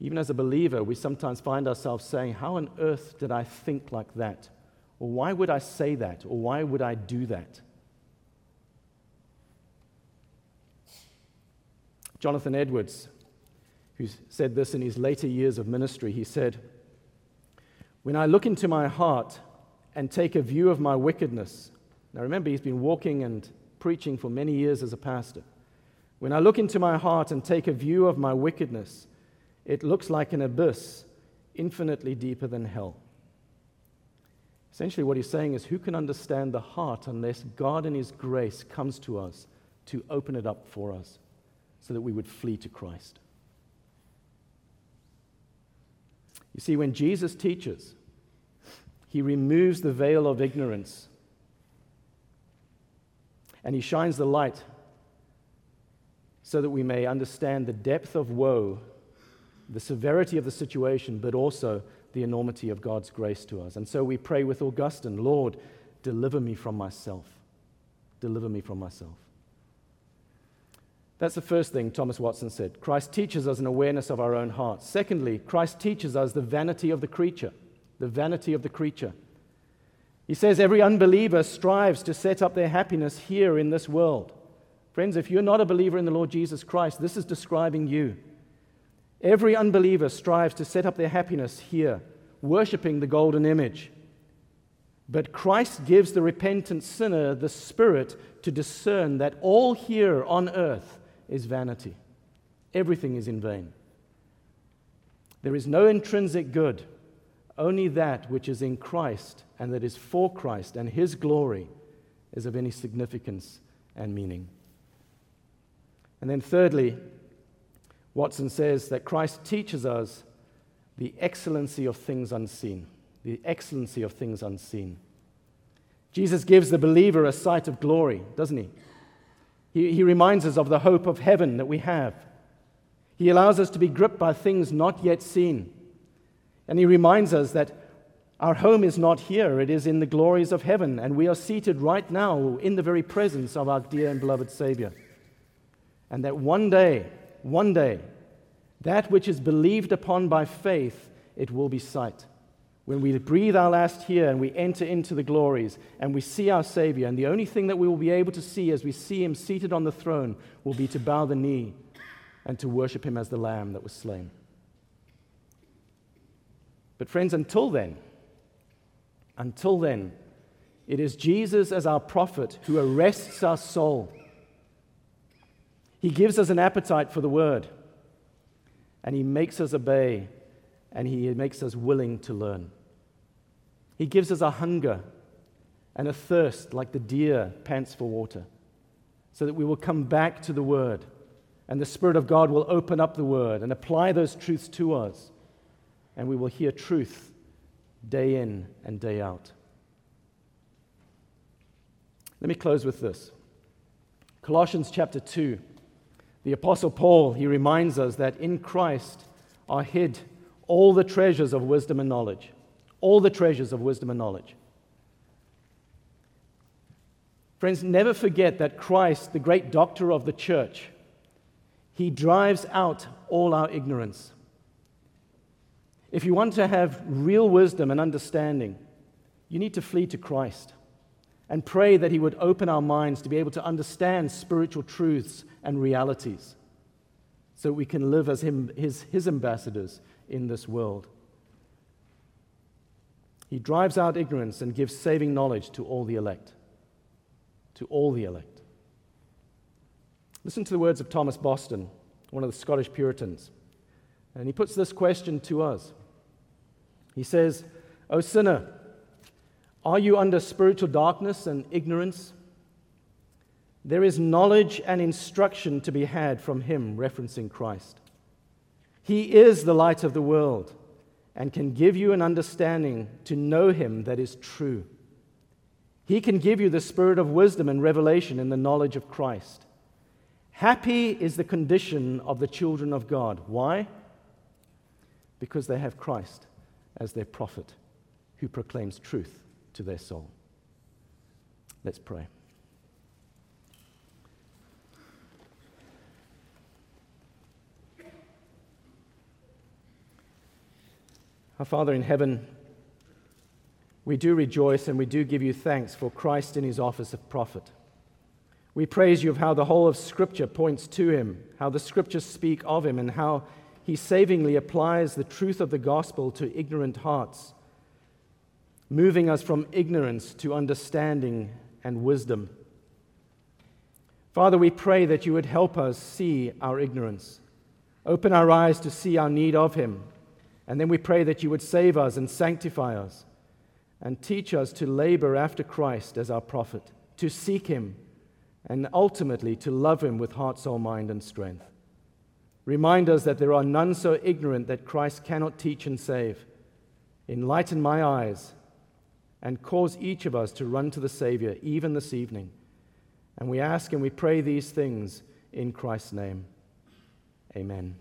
Even 0.00 0.18
as 0.18 0.30
a 0.30 0.34
believer, 0.34 0.82
we 0.82 0.94
sometimes 0.94 1.40
find 1.40 1.66
ourselves 1.66 2.04
saying, 2.04 2.34
How 2.34 2.56
on 2.56 2.70
earth 2.78 3.18
did 3.18 3.32
I 3.32 3.42
think 3.42 3.90
like 3.90 4.12
that? 4.14 4.48
Or 5.00 5.08
why 5.08 5.32
would 5.32 5.50
I 5.50 5.58
say 5.58 5.94
that? 5.96 6.24
Or 6.26 6.38
why 6.38 6.62
would 6.62 6.82
I 6.82 6.94
do 6.94 7.26
that? 7.26 7.60
Jonathan 12.18 12.54
Edwards, 12.54 13.08
who 13.96 14.08
said 14.28 14.54
this 14.54 14.74
in 14.74 14.82
his 14.82 14.98
later 14.98 15.26
years 15.26 15.58
of 15.58 15.68
ministry, 15.68 16.12
he 16.12 16.24
said, 16.24 16.58
When 18.02 18.16
I 18.16 18.26
look 18.26 18.46
into 18.46 18.66
my 18.66 18.88
heart 18.88 19.38
and 19.94 20.10
take 20.10 20.34
a 20.34 20.42
view 20.42 20.70
of 20.70 20.80
my 20.80 20.96
wickedness, 20.96 21.70
now 22.12 22.22
remember, 22.22 22.50
he's 22.50 22.60
been 22.60 22.80
walking 22.80 23.22
and 23.22 23.48
preaching 23.78 24.16
for 24.16 24.30
many 24.30 24.52
years 24.52 24.82
as 24.82 24.92
a 24.92 24.96
pastor. 24.96 25.42
When 26.18 26.32
I 26.32 26.40
look 26.40 26.58
into 26.58 26.78
my 26.78 26.98
heart 26.98 27.30
and 27.30 27.44
take 27.44 27.68
a 27.68 27.72
view 27.72 28.08
of 28.08 28.18
my 28.18 28.32
wickedness, 28.32 29.06
it 29.68 29.84
looks 29.84 30.10
like 30.10 30.32
an 30.32 30.42
abyss 30.42 31.04
infinitely 31.54 32.16
deeper 32.16 32.48
than 32.48 32.64
hell. 32.64 32.96
Essentially, 34.72 35.04
what 35.04 35.16
he's 35.16 35.30
saying 35.30 35.54
is 35.54 35.64
who 35.64 35.78
can 35.78 35.94
understand 35.94 36.52
the 36.52 36.60
heart 36.60 37.06
unless 37.06 37.44
God 37.56 37.84
in 37.84 37.94
his 37.94 38.10
grace 38.10 38.64
comes 38.64 38.98
to 39.00 39.18
us 39.18 39.46
to 39.86 40.04
open 40.08 40.34
it 40.36 40.46
up 40.46 40.66
for 40.68 40.92
us 40.92 41.18
so 41.80 41.94
that 41.94 42.00
we 42.00 42.12
would 42.12 42.26
flee 42.26 42.56
to 42.58 42.68
Christ? 42.68 43.18
You 46.54 46.60
see, 46.60 46.76
when 46.76 46.92
Jesus 46.92 47.34
teaches, 47.34 47.94
he 49.08 49.22
removes 49.22 49.80
the 49.80 49.92
veil 49.92 50.26
of 50.26 50.40
ignorance 50.40 51.08
and 53.64 53.74
he 53.74 53.80
shines 53.80 54.16
the 54.16 54.26
light 54.26 54.62
so 56.42 56.62
that 56.62 56.70
we 56.70 56.82
may 56.82 57.04
understand 57.04 57.66
the 57.66 57.72
depth 57.72 58.16
of 58.16 58.30
woe, 58.30 58.80
the 59.68 59.80
severity 59.80 60.38
of 60.38 60.44
the 60.44 60.50
situation, 60.50 61.18
but 61.18 61.34
also 61.34 61.82
the 62.12 62.22
enormity 62.22 62.70
of 62.70 62.80
God's 62.80 63.10
grace 63.10 63.44
to 63.46 63.60
us. 63.60 63.76
And 63.76 63.86
so 63.86 64.02
we 64.02 64.16
pray 64.16 64.44
with 64.44 64.62
Augustine 64.62 65.22
Lord, 65.22 65.56
deliver 66.02 66.40
me 66.40 66.54
from 66.54 66.76
myself. 66.76 67.26
Deliver 68.20 68.48
me 68.48 68.60
from 68.60 68.78
myself. 68.78 69.14
That's 71.18 71.34
the 71.34 71.40
first 71.40 71.72
thing 71.72 71.90
Thomas 71.90 72.20
Watson 72.20 72.48
said. 72.48 72.80
Christ 72.80 73.12
teaches 73.12 73.48
us 73.48 73.58
an 73.58 73.66
awareness 73.66 74.08
of 74.08 74.20
our 74.20 74.34
own 74.34 74.50
hearts. 74.50 74.88
Secondly, 74.88 75.38
Christ 75.38 75.80
teaches 75.80 76.16
us 76.16 76.32
the 76.32 76.40
vanity 76.40 76.90
of 76.90 77.00
the 77.00 77.08
creature. 77.08 77.52
The 77.98 78.08
vanity 78.08 78.52
of 78.54 78.62
the 78.62 78.68
creature. 78.68 79.12
He 80.28 80.34
says 80.34 80.60
every 80.60 80.80
unbeliever 80.80 81.42
strives 81.42 82.02
to 82.04 82.14
set 82.14 82.40
up 82.40 82.54
their 82.54 82.68
happiness 82.68 83.18
here 83.18 83.58
in 83.58 83.70
this 83.70 83.88
world. 83.88 84.32
Friends, 84.92 85.16
if 85.16 85.30
you're 85.30 85.42
not 85.42 85.60
a 85.60 85.64
believer 85.64 85.98
in 85.98 86.04
the 86.04 86.10
Lord 86.10 86.30
Jesus 86.30 86.62
Christ, 86.62 87.00
this 87.00 87.16
is 87.16 87.24
describing 87.24 87.86
you. 87.86 88.16
Every 89.20 89.56
unbeliever 89.56 90.08
strives 90.08 90.54
to 90.54 90.64
set 90.64 90.86
up 90.86 90.96
their 90.96 91.08
happiness 91.08 91.58
here, 91.58 92.00
worshiping 92.40 93.00
the 93.00 93.06
golden 93.06 93.44
image. 93.44 93.90
But 95.08 95.32
Christ 95.32 95.84
gives 95.84 96.12
the 96.12 96.22
repentant 96.22 96.82
sinner 96.82 97.34
the 97.34 97.48
spirit 97.48 98.16
to 98.42 98.52
discern 98.52 99.18
that 99.18 99.34
all 99.40 99.74
here 99.74 100.22
on 100.24 100.48
earth 100.50 100.98
is 101.28 101.46
vanity. 101.46 101.96
Everything 102.74 103.16
is 103.16 103.26
in 103.26 103.40
vain. 103.40 103.72
There 105.42 105.56
is 105.56 105.66
no 105.66 105.86
intrinsic 105.86 106.52
good, 106.52 106.82
only 107.56 107.88
that 107.88 108.30
which 108.30 108.48
is 108.48 108.62
in 108.62 108.76
Christ 108.76 109.44
and 109.58 109.72
that 109.72 109.82
is 109.82 109.96
for 109.96 110.32
Christ 110.32 110.76
and 110.76 110.88
His 110.88 111.14
glory 111.14 111.68
is 112.34 112.46
of 112.46 112.54
any 112.54 112.70
significance 112.70 113.60
and 113.96 114.14
meaning. 114.14 114.48
And 116.20 116.28
then, 116.28 116.40
thirdly, 116.40 116.96
Watson 118.18 118.50
says 118.50 118.88
that 118.88 119.04
Christ 119.04 119.44
teaches 119.44 119.86
us 119.86 120.24
the 120.96 121.14
excellency 121.20 121.86
of 121.86 121.96
things 121.96 122.32
unseen. 122.32 122.88
The 123.24 123.40
excellency 123.44 124.02
of 124.02 124.12
things 124.12 124.42
unseen. 124.42 124.98
Jesus 126.12 126.42
gives 126.42 126.70
the 126.70 126.78
believer 126.78 127.24
a 127.24 127.32
sight 127.32 127.68
of 127.68 127.78
glory, 127.78 128.22
doesn't 128.34 128.56
he? 128.56 128.70
he? 129.72 129.92
He 129.92 130.02
reminds 130.02 130.44
us 130.44 130.58
of 130.58 130.68
the 130.68 130.80
hope 130.80 131.06
of 131.06 131.20
heaven 131.20 131.58
that 131.58 131.66
we 131.66 131.78
have. 131.78 132.12
He 133.16 133.28
allows 133.28 133.60
us 133.60 133.70
to 133.70 133.78
be 133.78 133.86
gripped 133.86 134.18
by 134.18 134.32
things 134.32 134.72
not 134.72 135.04
yet 135.04 135.22
seen. 135.22 135.72
And 136.66 136.76
he 136.76 136.86
reminds 136.86 137.32
us 137.32 137.52
that 137.52 137.70
our 138.40 138.54
home 138.54 138.82
is 138.82 138.98
not 138.98 139.20
here, 139.20 139.60
it 139.60 139.70
is 139.70 139.86
in 139.86 140.00
the 140.00 140.06
glories 140.06 140.50
of 140.50 140.62
heaven, 140.62 140.98
and 140.98 141.14
we 141.14 141.28
are 141.28 141.36
seated 141.36 141.82
right 141.82 142.10
now 142.10 142.56
in 142.56 142.74
the 142.74 142.82
very 142.82 143.04
presence 143.04 143.56
of 143.56 143.68
our 143.68 143.78
dear 143.78 144.10
and 144.10 144.18
beloved 144.18 144.50
Savior. 144.50 144.92
And 146.10 146.24
that 146.24 146.36
one 146.36 146.68
day, 146.68 147.06
one 147.42 147.72
day, 147.72 148.00
that 148.82 149.10
which 149.10 149.28
is 149.28 149.40
believed 149.40 149.92
upon 149.92 150.28
by 150.28 150.44
faith, 150.44 151.10
it 151.36 151.50
will 151.50 151.68
be 151.68 151.78
sight. 151.78 152.26
When 152.84 153.00
we 153.00 153.16
breathe 153.18 153.54
our 153.54 153.70
last 153.70 154.04
here 154.04 154.30
and 154.30 154.40
we 154.40 154.54
enter 154.54 154.84
into 154.84 155.14
the 155.14 155.22
glories 155.22 155.78
and 156.00 156.14
we 156.14 156.22
see 156.22 156.48
our 156.48 156.64
Savior, 156.64 157.06
and 157.06 157.18
the 157.18 157.26
only 157.26 157.44
thing 157.44 157.66
that 157.66 157.76
we 157.76 157.86
will 157.86 157.98
be 157.98 158.10
able 158.10 158.32
to 158.32 158.40
see 158.40 158.70
as 158.70 158.82
we 158.82 158.92
see 158.92 159.22
Him 159.22 159.34
seated 159.34 159.72
on 159.72 159.84
the 159.84 159.92
throne 159.92 160.36
will 160.64 160.74
be 160.74 160.88
to 160.88 160.98
bow 160.98 161.26
the 161.26 161.34
knee 161.34 161.74
and 162.46 162.58
to 162.60 162.68
worship 162.68 163.04
Him 163.04 163.18
as 163.18 163.28
the 163.28 163.36
Lamb 163.36 163.74
that 163.74 163.82
was 163.82 163.92
slain. 163.92 164.30
But, 166.96 167.08
friends, 167.08 167.34
until 167.34 167.70
then, 167.70 167.96
until 169.36 169.78
then, 169.78 170.12
it 170.86 170.98
is 170.98 171.14
Jesus 171.14 171.70
as 171.70 171.86
our 171.86 172.00
prophet 172.00 172.58
who 172.62 172.78
arrests 172.78 173.42
our 173.42 173.58
soul 173.58 174.10
he 176.00 176.10
gives 176.10 176.38
us 176.38 176.50
an 176.50 176.58
appetite 176.58 177.12
for 177.12 177.20
the 177.20 177.28
word, 177.28 177.66
and 179.02 179.14
he 179.14 179.22
makes 179.22 179.60
us 179.60 179.74
obey, 179.74 180.28
and 180.92 181.06
he 181.08 181.28
makes 181.34 181.62
us 181.62 181.74
willing 181.74 182.18
to 182.20 182.32
learn. 182.32 182.70
He 183.96 184.06
gives 184.06 184.30
us 184.30 184.40
a 184.40 184.50
hunger 184.50 185.00
and 185.96 186.06
a 186.06 186.12
thirst 186.12 186.72
like 186.72 186.92
the 186.92 187.00
deer 187.00 187.52
pants 187.64 187.94
for 187.94 188.08
water, 188.08 188.46
so 189.32 189.44
that 189.44 189.54
we 189.54 189.64
will 189.64 189.76
come 189.76 190.04
back 190.04 190.40
to 190.42 190.52
the 190.52 190.62
word, 190.62 191.04
and 191.68 191.80
the 191.80 191.86
Spirit 191.86 192.16
of 192.16 192.26
God 192.26 192.50
will 192.50 192.66
open 192.68 193.00
up 193.00 193.16
the 193.16 193.24
word 193.24 193.62
and 193.62 193.72
apply 193.72 194.12
those 194.12 194.36
truths 194.36 194.68
to 194.68 194.94
us, 194.94 195.30
and 196.16 196.28
we 196.28 196.36
will 196.36 196.46
hear 196.46 196.70
truth 196.72 197.32
day 198.08 198.36
in 198.36 198.68
and 198.84 199.00
day 199.00 199.20
out. 199.20 199.52
Let 202.40 202.48
me 202.48 202.54
close 202.54 202.84
with 202.84 203.00
this 203.00 203.32
Colossians 204.42 204.92
chapter 204.92 205.18
2. 205.18 205.58
The 206.44 206.52
Apostle 206.52 206.90
Paul, 206.90 207.32
he 207.32 207.46
reminds 207.46 207.98
us 207.98 208.16
that 208.16 208.38
in 208.38 208.58
Christ 208.58 209.24
are 209.68 209.82
hid 209.82 210.18
all 210.66 210.92
the 210.92 211.04
treasures 211.04 211.52
of 211.52 211.62
wisdom 211.62 212.00
and 212.00 212.08
knowledge. 212.08 212.50
All 213.00 213.20
the 213.20 213.30
treasures 213.30 213.72
of 213.72 213.80
wisdom 213.80 214.10
and 214.10 214.18
knowledge. 214.18 214.54
Friends, 217.58 217.82
never 217.82 218.14
forget 218.14 218.58
that 218.58 218.76
Christ, 218.76 219.32
the 219.32 219.38
great 219.38 219.72
doctor 219.72 220.12
of 220.12 220.24
the 220.24 220.32
church, 220.32 220.90
he 221.94 222.10
drives 222.10 222.64
out 222.70 223.06
all 223.28 223.52
our 223.52 223.68
ignorance. 223.70 224.32
If 226.12 226.24
you 226.24 226.34
want 226.34 226.54
to 226.54 226.68
have 226.68 227.02
real 227.06 227.48
wisdom 227.48 227.90
and 227.90 228.00
understanding, 228.00 228.78
you 229.48 229.58
need 229.58 229.74
to 229.74 229.82
flee 229.82 230.06
to 230.06 230.18
Christ 230.18 230.72
and 231.48 231.64
pray 231.64 231.96
that 231.96 232.12
He 232.12 232.18
would 232.18 232.36
open 232.38 232.68
our 232.68 232.82
minds 232.82 233.22
to 233.22 233.28
be 233.28 233.38
able 233.38 233.50
to 233.52 233.64
understand 233.64 234.30
spiritual 234.30 234.82
truths 234.82 235.44
and 235.62 235.80
realities 235.80 236.56
so 237.58 237.72
we 237.72 237.84
can 237.84 238.12
live 238.12 238.28
as 238.28 238.40
him, 238.40 238.70
his, 238.76 239.02
his 239.10 239.26
ambassadors 239.26 240.00
in 240.28 240.46
this 240.46 240.68
world. 240.68 241.08
He 243.50 243.58
drives 243.58 243.98
out 243.98 244.16
ignorance 244.16 244.62
and 244.62 244.72
gives 244.72 244.96
saving 244.96 245.34
knowledge 245.34 245.72
to 245.72 245.84
all 245.84 246.04
the 246.04 246.14
elect. 246.14 246.52
To 247.74 247.86
all 247.86 248.12
the 248.12 248.22
elect. 248.22 248.62
Listen 250.44 250.62
to 250.64 250.72
the 250.72 250.78
words 250.78 251.00
of 251.00 251.08
Thomas 251.08 251.36
Boston, 251.36 251.90
one 252.30 252.44
of 252.44 252.52
the 252.52 252.56
Scottish 252.56 252.92
Puritans. 252.92 253.50
And 254.36 254.46
he 254.46 254.52
puts 254.52 254.76
this 254.76 254.92
question 254.92 255.40
to 255.40 255.62
us. 255.62 255.92
He 257.16 257.24
says, 257.24 257.64
O 258.08 258.20
sinner, 258.20 258.68
are 259.88 259.98
you 259.98 260.18
under 260.18 260.38
spiritual 260.38 260.88
darkness 260.88 261.46
and 261.46 261.64
ignorance? 261.70 262.34
There 263.86 264.04
is 264.04 264.18
knowledge 264.18 264.82
and 264.84 265.00
instruction 265.00 265.80
to 265.80 265.90
be 265.90 266.04
had 266.04 266.42
from 266.42 266.60
him, 266.60 266.98
referencing 266.98 267.50
Christ. 267.50 267.98
He 269.02 269.34
is 269.34 269.64
the 269.64 269.74
light 269.74 270.04
of 270.04 270.12
the 270.12 270.20
world 270.20 270.74
and 271.34 271.54
can 271.54 271.72
give 271.72 271.96
you 271.96 272.12
an 272.12 272.20
understanding 272.20 273.08
to 273.24 273.34
know 273.34 273.72
him 273.72 274.04
that 274.04 274.18
is 274.18 274.36
true. 274.36 274.84
He 276.04 276.20
can 276.20 276.38
give 276.38 276.60
you 276.60 276.68
the 276.68 276.82
spirit 276.82 277.18
of 277.18 277.30
wisdom 277.30 277.66
and 277.70 277.82
revelation 277.82 278.38
in 278.38 278.50
the 278.50 278.58
knowledge 278.58 278.94
of 278.94 279.08
Christ. 279.08 279.64
Happy 280.50 281.12
is 281.12 281.36
the 281.36 281.44
condition 281.44 282.20
of 282.20 282.40
the 282.40 282.46
children 282.46 282.92
of 282.92 283.08
God. 283.08 283.40
Why? 283.46 283.88
Because 285.40 285.66
they 285.66 285.78
have 285.78 285.96
Christ 285.96 286.46
as 286.98 287.14
their 287.14 287.24
prophet 287.24 287.72
who 288.36 288.48
proclaims 288.48 288.98
truth 288.98 289.44
to 289.78 289.84
their 289.84 289.96
soul. 289.96 290.28
Let's 291.84 292.00
pray. 292.00 292.26
Our 301.60 301.64
Father 301.64 301.94
in 301.94 302.02
heaven, 302.02 302.44
we 304.04 304.16
do 304.16 304.34
rejoice 304.34 304.88
and 304.88 304.98
we 304.98 305.06
do 305.06 305.22
give 305.22 305.44
you 305.44 305.52
thanks 305.52 305.94
for 305.94 306.10
Christ 306.10 306.56
in 306.56 306.64
his 306.64 306.80
office 306.80 307.14
of 307.14 307.28
prophet. 307.28 307.70
We 308.74 308.84
praise 308.84 309.22
you 309.22 309.30
of 309.30 309.36
how 309.36 309.54
the 309.54 309.66
whole 309.66 309.86
of 309.86 309.96
Scripture 309.96 310.48
points 310.48 310.88
to 310.88 311.10
him, 311.10 311.40
how 311.60 311.70
the 311.70 311.78
Scriptures 311.78 312.26
speak 312.26 312.62
of 312.64 312.84
him, 312.84 312.98
and 312.98 313.12
how 313.12 313.44
he 313.84 313.94
savingly 313.94 314.56
applies 314.56 315.14
the 315.14 315.22
truth 315.22 315.60
of 315.60 315.70
the 315.70 315.78
gospel 315.78 316.32
to 316.32 316.52
ignorant 316.58 316.96
hearts, 316.96 317.54
moving 318.90 319.28
us 319.28 319.42
from 319.42 319.66
ignorance 319.72 320.34
to 320.34 320.54
understanding 320.54 321.50
and 321.84 322.02
wisdom. 322.02 322.50
Father, 324.32 324.58
we 324.58 324.70
pray 324.70 325.06
that 325.06 325.26
you 325.26 325.32
would 325.32 325.46
help 325.46 325.76
us 325.76 325.98
see 325.98 326.52
our 326.60 326.78
ignorance, 326.78 327.40
open 328.06 328.32
our 328.32 328.50
eyes 328.50 328.80
to 328.80 328.90
see 328.90 329.16
our 329.16 329.30
need 329.30 329.54
of 329.54 329.74
him 329.74 330.02
and 330.68 330.78
then 330.78 330.88
we 330.88 330.98
pray 330.98 331.24
that 331.24 331.42
you 331.42 331.48
would 331.48 331.62
save 331.62 331.96
us 331.96 332.18
and 332.18 332.30
sanctify 332.30 332.94
us 332.94 333.24
and 334.02 334.20
teach 334.20 334.52
us 334.52 334.70
to 334.74 334.86
labor 334.86 335.34
after 335.34 335.64
Christ 335.64 336.18
as 336.18 336.30
our 336.30 336.42
prophet, 336.42 336.92
to 337.16 337.30
seek 337.30 337.66
him, 337.66 337.96
and 338.66 338.86
ultimately 338.92 339.56
to 339.56 339.70
love 339.70 340.04
him 340.04 340.18
with 340.18 340.32
heart, 340.32 340.58
soul, 340.58 340.78
mind, 340.78 341.10
and 341.10 341.22
strength. 341.22 341.64
Remind 342.66 343.08
us 343.08 343.24
that 343.24 343.38
there 343.38 343.54
are 343.54 343.64
none 343.64 343.94
so 343.94 344.20
ignorant 344.22 344.66
that 344.66 344.84
Christ 344.84 345.24
cannot 345.24 345.58
teach 345.58 345.86
and 345.86 345.98
save. 345.98 346.44
Enlighten 347.26 347.80
my 347.80 348.04
eyes 348.04 348.52
and 349.42 349.62
cause 349.62 349.96
each 350.00 350.26
of 350.26 350.34
us 350.34 350.52
to 350.52 350.66
run 350.66 350.90
to 350.90 351.00
the 351.00 351.08
Savior 351.08 351.56
even 351.62 351.94
this 351.94 352.12
evening. 352.12 352.50
And 353.38 353.48
we 353.48 353.60
ask 353.60 353.92
and 353.92 354.02
we 354.02 354.10
pray 354.10 354.40
these 354.40 354.70
things 354.70 355.22
in 355.52 355.72
Christ's 355.72 356.12
name. 356.12 356.44
Amen. 357.56 357.94